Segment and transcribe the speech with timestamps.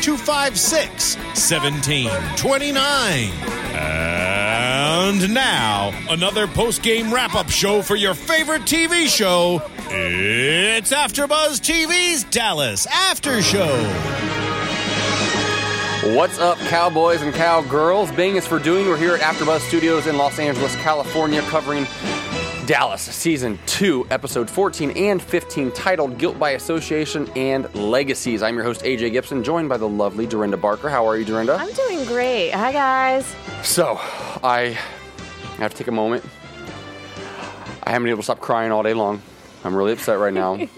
[0.00, 3.30] 256 1729.
[3.74, 9.62] And now, another post game wrap up show for your favorite TV show.
[9.90, 13.76] It's AfterBuzz TV's Dallas After Show.
[16.14, 18.10] What's up, cowboys and cowgirls?
[18.12, 18.86] Bing is for doing.
[18.86, 21.86] We're here at AfterBuzz Studios in Los Angeles, California, covering
[22.68, 28.42] Dallas Season 2, Episode 14 and 15, titled Guilt by Association and Legacies.
[28.42, 30.90] I'm your host, AJ Gibson, joined by the lovely Dorinda Barker.
[30.90, 31.54] How are you, Dorinda?
[31.54, 32.50] I'm doing great.
[32.50, 33.34] Hi, guys.
[33.62, 33.96] So,
[34.44, 34.76] I
[35.56, 36.22] have to take a moment.
[37.84, 39.22] I haven't been able to stop crying all day long.
[39.64, 40.58] I'm really upset right now.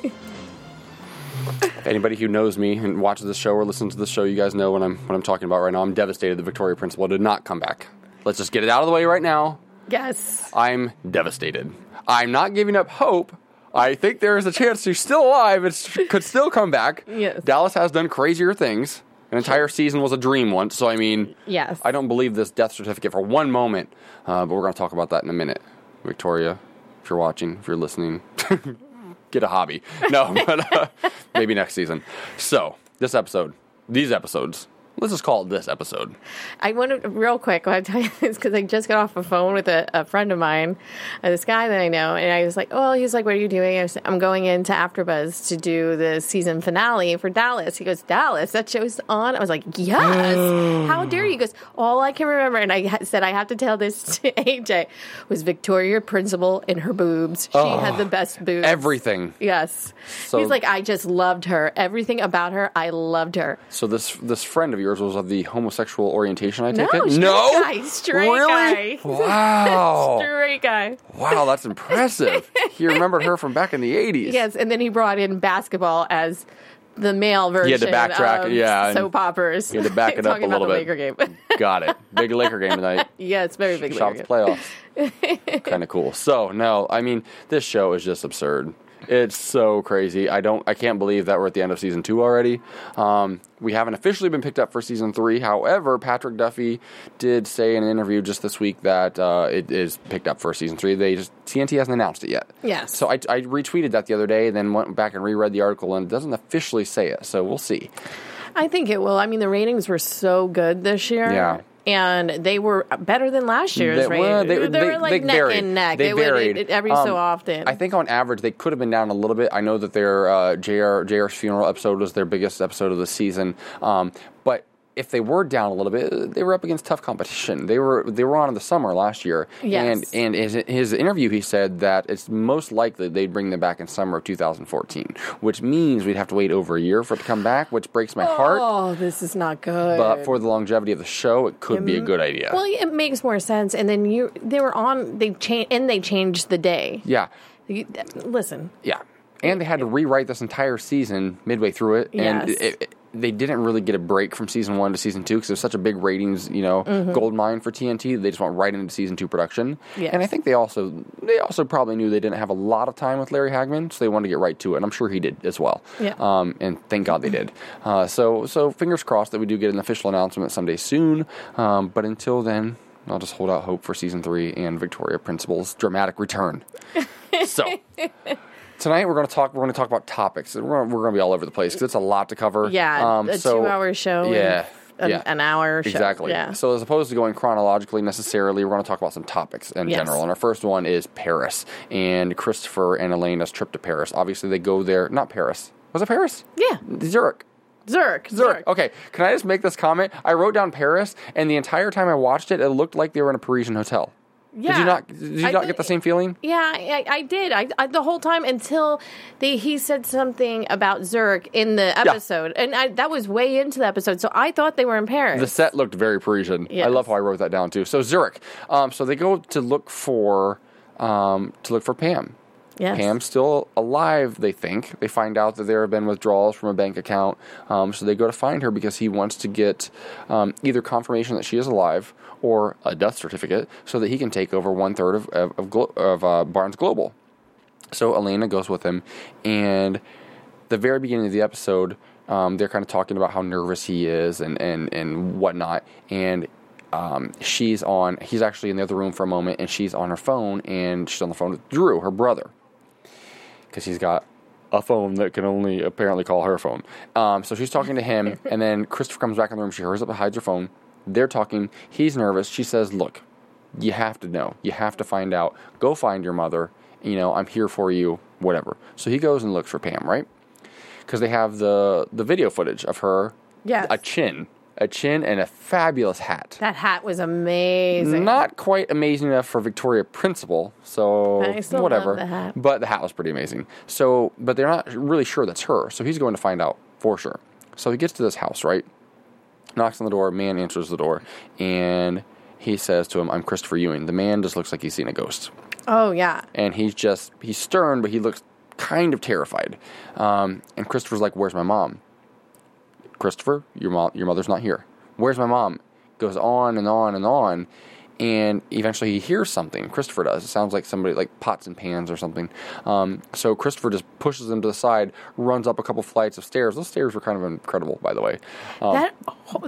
[1.84, 4.54] Anybody who knows me and watches this show or listens to this show, you guys
[4.54, 5.82] know what I'm what I'm talking about right now.
[5.82, 7.88] I'm devastated the Victoria Principal did not come back.
[8.24, 9.58] Let's just get it out of the way right now.
[9.90, 10.50] Yes.
[10.54, 11.72] I'm devastated.
[12.08, 13.36] I'm not giving up hope.
[13.74, 15.64] I think there is a chance she's still alive.
[15.64, 17.04] It could still come back.
[17.06, 17.42] Yes.
[17.44, 19.02] Dallas has done crazier things.
[19.30, 20.74] An entire season was a dream once.
[20.76, 21.80] So I mean, Yes.
[21.84, 23.92] I don't believe this death certificate for one moment.
[24.26, 25.62] Uh, but we're going to talk about that in a minute.
[26.04, 26.58] Victoria,
[27.02, 28.22] if you're watching, if you're listening,
[29.30, 29.82] get a hobby.
[30.10, 30.86] No, but uh,
[31.34, 32.02] maybe next season.
[32.38, 33.54] So this episode,
[33.88, 34.66] these episodes.
[34.98, 36.14] Let's just call it this episode.
[36.60, 39.22] I want to, real quick, I tell you this because I just got off the
[39.22, 40.76] phone with a, a friend of mine,
[41.22, 43.38] uh, this guy that I know, and I was like, oh, he's like, what are
[43.38, 43.78] you doing?
[43.78, 47.78] I was, I'm going into AfterBuzz to do the season finale for Dallas.
[47.78, 49.36] He goes, Dallas, that show's on?
[49.36, 50.36] I was like, yes.
[50.90, 51.30] How dare you?
[51.32, 54.18] He goes, all I can remember, and I ha- said, I have to tell this
[54.18, 54.86] to AJ,
[55.30, 57.48] was Victoria Principal in her boobs.
[57.50, 58.66] She had the best boobs.
[58.66, 59.32] Everything.
[59.40, 59.94] Yes.
[60.26, 61.72] So- He's like, I just loved her.
[61.74, 63.58] Everything about her, I loved her.
[63.70, 66.64] So this this friend of yours was of the homosexual orientation.
[66.64, 67.10] I take No, it.
[67.10, 68.96] straight no, guy, straight really?
[68.96, 68.98] guy.
[69.08, 70.96] Wow, Straight guy.
[71.14, 72.50] wow, that's impressive.
[72.72, 74.34] he remembered her from back in the eighties.
[74.34, 76.46] Yes, and then he brought in basketball as
[76.96, 77.66] the male version.
[77.68, 79.70] He had to backtrack, of yeah, soap operas.
[79.70, 80.86] he had to back it up a little bit.
[80.88, 81.16] Laker game.
[81.58, 81.96] Got it.
[82.12, 83.06] Big Laker game tonight.
[83.16, 83.94] yeah, it's very big.
[83.94, 84.58] Shout Laker out
[84.96, 85.10] game.
[85.12, 85.62] playoffs.
[85.64, 86.12] kind of cool.
[86.12, 88.74] So no, I mean this show is just absurd.
[89.08, 90.28] It's so crazy.
[90.28, 90.62] I don't.
[90.68, 92.60] I can't believe that we're at the end of season two already.
[92.96, 95.40] Um, we haven't officially been picked up for season three.
[95.40, 96.80] However, Patrick Duffy
[97.18, 100.52] did say in an interview just this week that uh, it is picked up for
[100.54, 100.94] season three.
[100.94, 102.48] They just TNT hasn't announced it yet.
[102.62, 102.94] Yes.
[102.96, 105.94] So I, I retweeted that the other day, then went back and reread the article,
[105.94, 107.24] and it doesn't officially say it.
[107.24, 107.90] So we'll see.
[108.54, 109.18] I think it will.
[109.18, 111.30] I mean, the ratings were so good this year.
[111.30, 111.60] Yeah.
[111.86, 114.28] And they were better than last year's They- ratings.
[114.28, 115.58] well, they, they- were like they neck varied.
[115.58, 115.98] and neck.
[115.98, 116.56] They would- varied.
[116.58, 117.66] it- every Um, so often.
[117.66, 119.48] I think on average they could have been down a little bit.
[119.52, 123.06] I know that their uh, JR JR's funeral episode was their biggest episode of the
[123.06, 124.12] season, um,
[124.44, 124.64] but
[125.00, 127.66] if they were down a little bit, they were up against tough competition.
[127.66, 130.12] They were they were on in the summer last year, Yes.
[130.12, 133.80] and and his, his interview he said that it's most likely they'd bring them back
[133.80, 137.18] in summer of 2014, which means we'd have to wait over a year for it
[137.18, 138.58] to come back, which breaks my heart.
[138.62, 139.98] oh, this is not good.
[139.98, 142.50] But for the longevity of the show, it could be a good idea.
[142.52, 143.74] well, it makes more sense.
[143.74, 145.18] And then you, they were on.
[145.18, 147.02] They changed, and they changed the day.
[147.04, 147.28] yeah.
[147.66, 147.86] You-
[148.16, 148.98] Listen, Yeah,
[149.42, 152.58] and they had to rewrite this entire season midway through it, and Yes.
[152.60, 155.50] it, it, they didn't really get a break from season one to season two because
[155.50, 158.20] it was such a big ratings, you know, gold mine for TNT.
[158.20, 160.02] They just went right into season two production, Mm-hmm.
[160.02, 160.12] Yes.
[160.14, 162.94] and I think they also they also probably knew they didn't have a lot of
[162.96, 165.08] time with Larry Hagman, so they wanted to get right to it, and I'm sure
[165.08, 165.82] he did as well.
[165.98, 166.14] Yeah.
[166.18, 167.50] Um, and thank God they did.
[167.84, 171.26] Uh, so so fingers crossed that we do get an official announcement someday soon.
[171.56, 172.76] Um, but until then.
[173.08, 176.62] I'll just hold out hope for season three and Victoria Principal's dramatic return.
[177.46, 177.64] so,
[178.80, 179.54] tonight we're going to talk.
[179.54, 180.54] We're going to talk about topics.
[180.56, 182.68] We're going to be all over the place because it's a lot to cover.
[182.70, 184.24] yeah, Um, a so- two-hour show.
[184.24, 184.66] and Yeah,
[184.98, 185.22] an, yeah.
[185.26, 185.82] an hour.
[185.82, 185.90] Show.
[185.90, 186.30] Exactly.
[186.32, 186.52] Yeah.
[186.52, 189.88] So as opposed to going chronologically necessarily, we're going to talk about some topics in
[189.88, 189.98] Yes.
[189.98, 190.22] general.
[190.22, 194.12] And our first one is Paris and Christopher and Elena's trip to Paris.
[194.14, 195.08] Obviously, they go there.
[195.08, 195.72] Not Paris.
[195.92, 196.44] Was it Paris?
[196.56, 197.44] yeah, Zurich.
[197.88, 198.28] Zurich.
[198.30, 198.66] Zurich.
[198.68, 198.90] Okay.
[199.12, 200.12] Can I just make this comment?
[200.24, 203.22] I wrote down Paris, and the entire time I watched it, it looked like they
[203.22, 204.12] were in a Parisian hotel.
[204.54, 204.78] Did Yeah.
[204.80, 205.06] you not?
[205.06, 206.36] Did you I not thi- get the same feeling?
[206.42, 207.52] Yeah, I, I did.
[207.52, 209.00] I, I the whole time until
[209.38, 213.78] they, he said something about Zurich in the episode, and I, that was way into
[213.78, 214.20] the episode.
[214.20, 215.40] So I thought they were in Paris.
[215.40, 216.66] The set looked very Parisian.
[216.72, 217.84] I love how I wrote that down too.
[217.84, 218.40] So Zurich.
[218.68, 220.60] Um, so they go to look for
[220.98, 222.34] um, to look for Pam.
[222.80, 222.96] Yes.
[222.96, 224.98] Pam's still alive, they think.
[225.00, 227.36] They find out that there have been withdrawals from a bank account.
[227.68, 229.90] Um, so they go to find her because he wants to get
[230.30, 234.30] um, either confirmation that she is alive or a death certificate so that he can
[234.30, 237.12] take over one third of, of, of, Glo- of uh, Barnes Global.
[237.92, 239.02] So Elena goes with him,
[239.44, 240.00] and
[240.70, 241.98] the very beginning of the episode,
[242.28, 246.46] um, they're kind of talking about how nervous he is and and and whatnot, and
[246.92, 248.16] um, she's on.
[248.22, 251.10] He's actually in the other room for a moment, and she's on her phone, and
[251.10, 252.50] she's on the phone with Drew, her brother,
[253.70, 254.24] because she's got
[254.72, 256.82] a phone that can only apparently call her phone.
[257.16, 259.70] Um, so she's talking to him, and then Christopher comes back in the room.
[259.70, 260.70] She hurries up and hides her phone.
[261.06, 261.70] They're talking.
[261.88, 262.48] He's nervous.
[262.48, 263.22] She says, "Look,
[263.78, 264.54] you have to know.
[264.62, 265.56] You have to find out.
[265.78, 266.70] Go find your mother.
[267.02, 268.18] You know, I'm here for you.
[268.38, 270.26] Whatever." So he goes and looks for Pam, right?
[271.00, 273.34] Because they have the the video footage of her.
[273.64, 273.86] Yes.
[273.90, 274.46] A chin,
[274.80, 276.56] a chin, and a fabulous hat.
[276.60, 278.24] that hat was amazing.
[278.24, 281.38] Not quite amazing enough for Victoria Principal, so
[281.70, 282.16] whatever.
[282.16, 282.52] the.
[282.56, 283.66] But the hat was pretty amazing.
[283.86, 285.90] So, but they're not really sure that's her.
[285.90, 287.38] So he's going to find out for sure.
[287.76, 288.84] So he gets to this house, right?
[289.76, 290.30] Knocks on the door.
[290.30, 291.22] Man answers the door,
[291.58, 292.24] and
[292.58, 295.12] he says to him, "I'm Christopher Ewing." The man just looks like he's seen a
[295.12, 295.50] ghost,
[295.86, 296.42] oh yeah.
[296.54, 298.42] and he's just he's stern, but he looks
[298.78, 299.76] kind of terrified.
[300.16, 302.00] Um, and Christopher's like, "Where's my mom?"
[303.24, 304.84] Christopher, your mom, your mother's not here.
[305.16, 305.78] Where's my mom?
[306.18, 307.66] Goes on and on and on,
[308.18, 309.88] and eventually he hears something.
[309.88, 310.42] Christopher does.
[310.44, 312.50] It sounds like somebody like pots and pans or something.
[312.84, 316.44] Um, so Christopher just pushes him to the side, runs up a couple flights of
[316.44, 316.76] stairs.
[316.76, 318.38] Those stairs were kind of incredible, by the way.
[318.82, 319.14] Um, that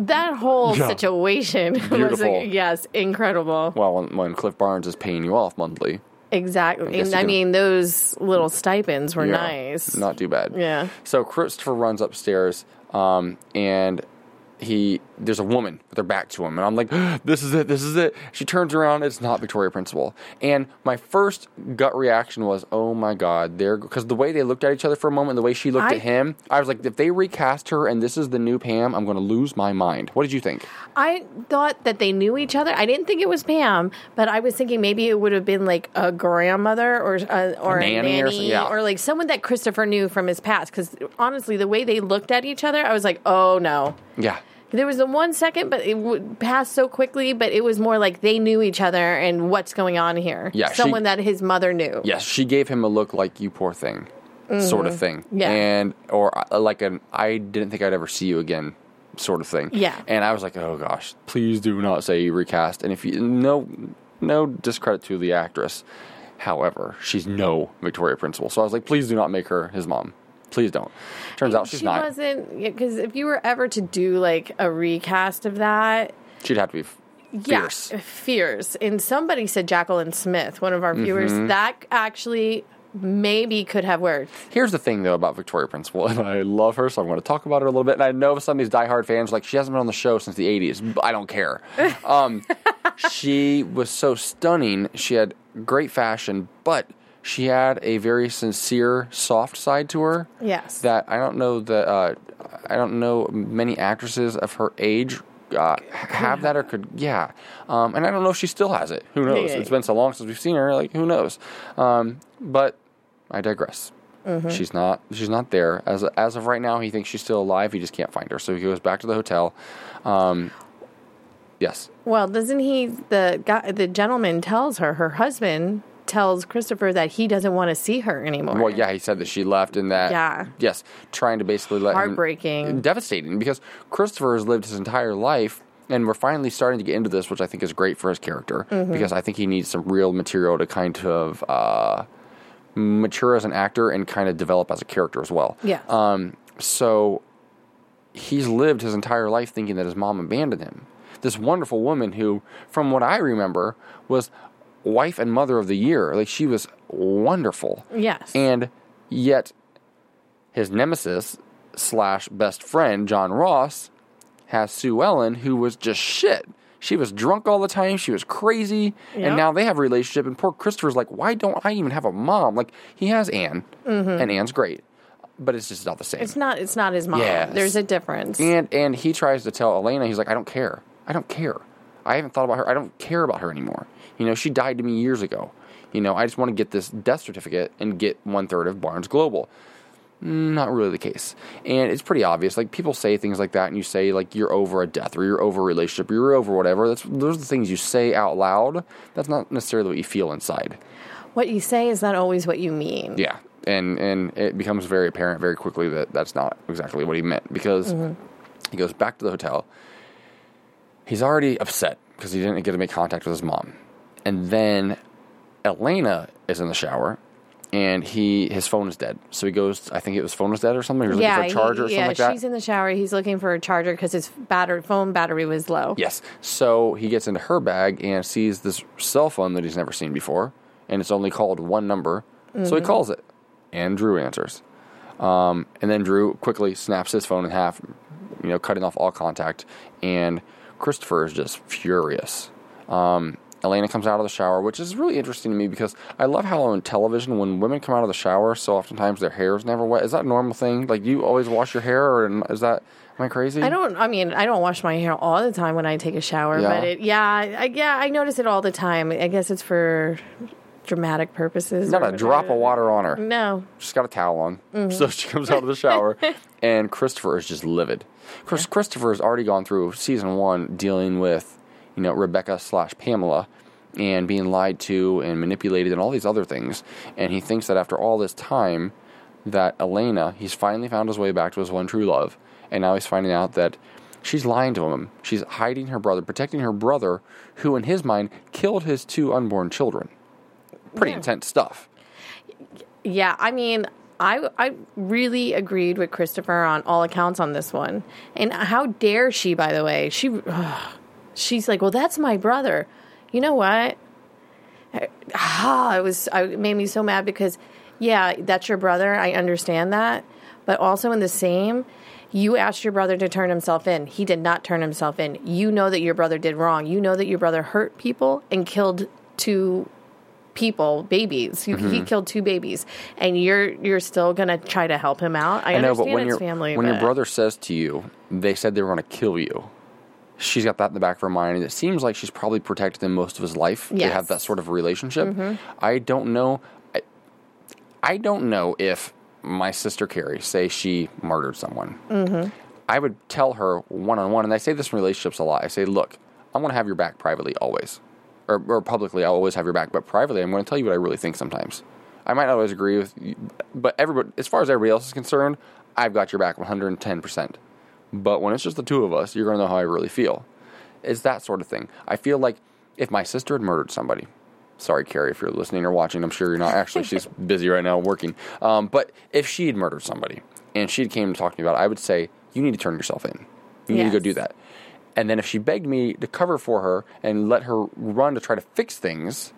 [0.01, 0.89] that whole Yeah.
[0.89, 3.73] situation was like, yes, incredible.
[3.77, 6.01] well, when, when Cliff Barnes is paying you off monthly,
[6.31, 6.93] Exactly.
[6.93, 9.95] guess And I can- mean, those little stipends were Yeah, nice.
[9.97, 10.55] Not too bad.
[10.57, 10.89] Yeah.
[11.05, 14.01] So Christopher runs upstairs, um, and
[14.63, 16.91] he there's a woman with her back to him, and I'm like,
[17.25, 18.15] this is it, this is it.
[18.33, 23.15] She turns around, it's not Victoria Principal, and my first gut reaction was, oh my
[23.15, 25.53] god, they're because the way they looked at each other for a moment, the way
[25.53, 28.31] she looked I- at him, I was like, if they recast her and this is
[28.31, 30.11] the new Pam, I'm going to lose my mind.
[30.11, 30.67] What did you think?
[30.97, 32.73] I thought that they knew each other.
[32.75, 35.65] I didn't think it was Pam, but I was thinking maybe it would have been
[35.65, 38.69] like a grandmother or uh, or a, nanny nanny, or yeah.
[38.69, 40.71] or like someone that Christopher knew from his past.
[40.71, 43.95] Because honestly, the way they looked at each other, I was like, oh no.
[44.17, 44.39] Yeah.
[44.73, 47.33] There was a one second, but it would pass so quickly.
[47.33, 50.51] But it was more like they knew each other and what's going on here.
[50.55, 52.01] Yeah, she- someone that his mother knew.
[52.05, 54.09] Yes, she gave him a look like you poor thing,
[54.61, 55.19] sort of thing.
[55.23, 55.39] Mm-hmm.
[55.41, 55.51] Yeah.
[55.51, 58.75] and or uh, like an I didn't think I'd ever see you again,
[59.17, 59.71] sort of thing.
[59.73, 60.01] Yeah.
[60.09, 62.83] and I was like, oh gosh, please do not say you recast.
[62.83, 63.69] And if you no
[64.21, 65.85] no discredit to the actress,
[66.39, 68.49] however, she's no Victoria Principal.
[68.51, 70.15] So I was like, please do not make her his mom.
[70.53, 70.91] Please don't.
[71.37, 72.05] Turns out she's she not.
[72.05, 76.15] wasn't because if you were ever to do like a recast of that,
[76.45, 76.99] She'd have to be f-
[77.45, 77.91] fierce.
[77.91, 78.75] Yeah, fierce.
[78.77, 81.47] And somebody said Jacqueline Smith, one of our viewers, Mm-hmm.
[81.49, 82.65] that actually
[82.95, 84.31] maybe could have worked.
[84.51, 87.25] Here's the thing, though, about Victoria Principal, and I love her, so I'm going to
[87.25, 87.95] talk about her a little bit.
[87.95, 89.95] And I know some of these diehard fans are like, she hasn't been on the
[89.95, 90.93] show since the 80s.
[90.95, 91.63] But I don't care.
[92.05, 92.45] Um,
[93.11, 94.91] she was so stunning.
[94.95, 95.33] She had
[95.65, 96.87] great fashion, but
[97.23, 100.29] she had a very sincere, soft side to her.
[100.41, 100.79] Yes.
[100.81, 102.15] That I don't know that uh,
[102.69, 105.21] I don't know many actresses of her age.
[105.57, 107.31] Uh, have that or could yeah
[107.69, 109.59] um, and i don't know if she still has it who knows Yeah.
[109.59, 111.39] it's been so long since we've seen her like who knows
[111.77, 112.79] um, but
[113.31, 113.93] I digress.
[114.27, 114.49] Mm-hmm.
[114.49, 115.03] She's not.
[115.13, 116.81] She's not there as as of right now.
[116.81, 117.73] He thinks she's still alive.
[117.75, 119.53] He just can't find her, so he goes back to the hotel.
[120.07, 120.53] Um,
[121.61, 122.87] yes, well, doesn't he?
[122.87, 127.75] The guy, the gentleman tells her, her husband tells Christopher that he doesn't want to
[127.75, 128.57] see her anymore.
[128.63, 130.11] Well, yeah, he said that she left and that.
[130.11, 130.47] Yeah.
[130.59, 132.81] Yes, trying to basically let him- Heartbreaking.
[132.83, 137.09] devastating because Christopher has lived his entire life, and we're finally starting to get into
[137.09, 138.93] this, which I think is great for his character Mm-hmm.
[138.93, 142.05] because I think he needs some real material to kind of uh,
[142.75, 145.57] mature as an actor and kind of develop as a character as well.
[145.63, 145.83] Yes.
[145.91, 147.23] Um, so
[148.13, 150.87] he's lived his entire life thinking that his mom abandoned him.
[151.23, 153.77] This wonderful woman who, from what I remember,
[154.09, 154.31] was
[154.85, 156.15] wife and mother of the year.
[156.15, 157.85] Like she was wonderful.
[157.95, 158.35] Yes.
[158.35, 158.71] And
[159.09, 159.53] yet
[160.53, 161.39] his nemesis
[161.77, 163.91] slash best friend, John Ross,
[164.47, 166.47] has Sue Ellen, who was just shit.
[166.79, 167.97] She was drunk all the time.
[167.97, 168.93] She was crazy.
[169.15, 169.27] Yep.
[169.29, 170.27] And now they have a relationship.
[170.27, 172.57] And poor Christopher's like, why don't I even have a mom?
[172.57, 174.83] Like, he has Anne, and Anne's great.
[175.39, 176.19] But it's just not the same.
[176.19, 176.25] Mm-hmm.
[176.25, 176.59] it's not.
[176.59, 177.21] It's not his mom.
[177.21, 177.55] Yes.
[177.55, 178.41] There's a difference.
[178.41, 180.83] And and he tries to tell Elena, he's like, I don't care.
[181.07, 181.61] I don't care.
[182.05, 182.69] I haven't thought about her.
[182.69, 183.87] I don't care about her anymore.
[184.19, 185.51] You know, she died to me years ago.
[185.93, 188.81] You know, I just want to get this death certificate and get one third of
[188.81, 189.49] Barnes Global.
[190.25, 191.35] Not really the case.
[191.67, 192.57] And it's pretty obvious.
[192.57, 195.25] Like people say things like that and you say like you're over a death or
[195.25, 196.89] you're over a relationship or you're over whatever.
[196.89, 198.85] That's those are the things you say out loud.
[199.15, 200.79] That's not necessarily what you feel inside.
[201.35, 203.17] What you say is not always what you mean.
[203.19, 203.39] Yeah.
[203.67, 207.53] And and it becomes very apparent very quickly that that's not exactly what he meant
[207.53, 208.15] because mm-hmm.
[208.71, 209.67] he goes back to the hotel.
[211.05, 213.75] He's already upset because he didn't get to make contact with his mom.
[214.25, 214.97] And then
[215.65, 217.19] Elena is in the shower
[217.73, 219.19] and he his phone is dead.
[219.31, 221.09] So he goes I think it was phone was dead or something.
[221.09, 222.33] He was Yeah, looking for a charger he- or something like that.
[222.33, 222.91] she's in the shower.
[222.91, 225.95] He's looking for a charger because his battery phone battery was low.
[225.97, 226.21] Yes.
[226.41, 230.13] So he gets into her bag and sees this cell phone that he's never seen
[230.13, 230.53] before,
[230.89, 232.25] and it's only called one number.
[232.53, 232.75] So Mm-hmm.
[232.77, 233.25] he calls it,
[233.73, 234.63] and Drew answers.
[235.19, 237.81] Um, and then Drew quickly snaps his phone in half,
[238.43, 239.65] you know, cutting off all contact.
[240.03, 240.43] And
[240.79, 242.51] Christopher is just furious.
[242.91, 246.25] Um, Elena comes out of the shower, which is really interesting to me because I
[246.27, 249.57] love how on television, when women come out of the shower, so oftentimes their hair
[249.57, 250.03] is never wet.
[250.05, 250.87] Is that a normal thing?
[250.87, 252.83] Like, you always wash your hair, or is that,
[253.19, 253.63] am I crazy?
[253.63, 253.97] I don't.
[253.97, 256.59] I mean, I don't wash my hair all the time when I take a shower,
[256.59, 256.69] Yeah.
[256.69, 257.23] but it, yeah,
[257.59, 259.13] I, yeah, I notice it all the time.
[259.13, 260.19] I guess it's for
[260.87, 261.91] dramatic purposes.
[261.91, 263.17] Not a drop of water on her.
[263.17, 264.61] No, She's got a towel on.
[264.75, 264.91] Mm-hmm.
[264.91, 266.17] So she comes out of the shower,
[266.63, 268.05] and Christopher is just livid.
[268.45, 271.59] Chris, Christopher has already gone through season one dealing with,
[271.97, 273.49] you know, Rebecca slash Pamela
[273.99, 276.83] and being lied to and manipulated and all these other things.
[277.17, 278.93] And he thinks that after all this time,
[279.45, 282.39] that Elena, he's finally found his way back to his one true love.
[282.71, 283.77] And now he's finding out that
[284.23, 285.11] she's lying to him.
[285.23, 287.21] She's hiding her brother, protecting her brother,
[287.57, 290.09] who in his mind killed his two unborn children.
[290.95, 291.17] Pretty Yeah.
[291.19, 291.89] intense stuff.
[293.05, 293.87] Yeah, I mean,
[294.21, 298.05] I I really agreed with Christopher on all accounts on this one.
[298.37, 299.55] And how dare she?
[299.55, 300.29] By the way, she
[301.35, 302.87] she's like, well, that's my brother.
[303.31, 303.97] You know what?
[305.35, 307.57] Ah, it was I, it made me so mad because,
[307.99, 309.15] yeah, that's your brother.
[309.15, 310.25] I understand that,
[310.67, 311.85] but also in the same.
[312.31, 314.07] You asked your brother to turn himself in.
[314.07, 315.39] He did not turn himself in.
[315.47, 316.87] You know that your brother did wrong.
[316.87, 319.89] You know that your brother hurt people and killed two
[320.55, 321.67] people, babies.
[321.67, 322.87] You, He killed two babies,
[323.19, 325.67] and you're you're still gonna try to help him out.
[325.67, 326.77] I, I know, understand but when your family.
[326.77, 329.71] when your brother says to you, they said they were going to kill you.
[330.39, 332.59] She's got that in the back of her mind, and it seems like she's probably
[332.59, 333.89] protected him most of his life.
[333.91, 334.07] They Yes.
[334.09, 334.17] Mm-hmm.
[334.17, 335.37] have that sort of relationship.
[335.79, 336.61] I don't know.
[336.95, 337.03] I,
[338.03, 339.13] I don't know if
[339.43, 341.99] my sister Carrie say she murdered someone.
[342.09, 342.51] Mm-hmm.
[342.89, 345.65] I would tell her one on one, and I say this in relationships a lot.
[345.65, 346.19] I say, look,
[346.55, 348.01] I'm going to have your back privately always,
[348.49, 349.25] or, or publicly.
[349.25, 351.17] I'll always have your back, but privately, I'm going to tell you what I really
[351.17, 351.83] think sometimes.
[352.27, 353.35] I might not always agree with, you,
[353.75, 355.57] but everybody, as far as everybody else is concerned,
[355.97, 357.59] I've got your back 110 percent.
[358.13, 360.09] But when it's just the two of us, you're going to know how I really
[360.09, 360.45] feel.
[361.03, 361.89] It's that sort of thing.
[362.07, 362.57] I feel like
[362.97, 364.27] if my sister had murdered somebody,
[364.79, 366.75] sorry, Carrie, if you're listening or watching, I'm sure you're not.
[366.75, 368.35] Actually, she's busy right now working.
[368.61, 370.43] Um, but if she had murdered somebody
[370.75, 372.79] and she came to talk to me about it, I would say, you need to
[372.79, 373.47] turn yourself in.
[373.89, 374.55] You need to go do that.
[375.17, 378.41] And then if she begged me to cover for her and let her run to
[378.41, 379.53] try to fix things,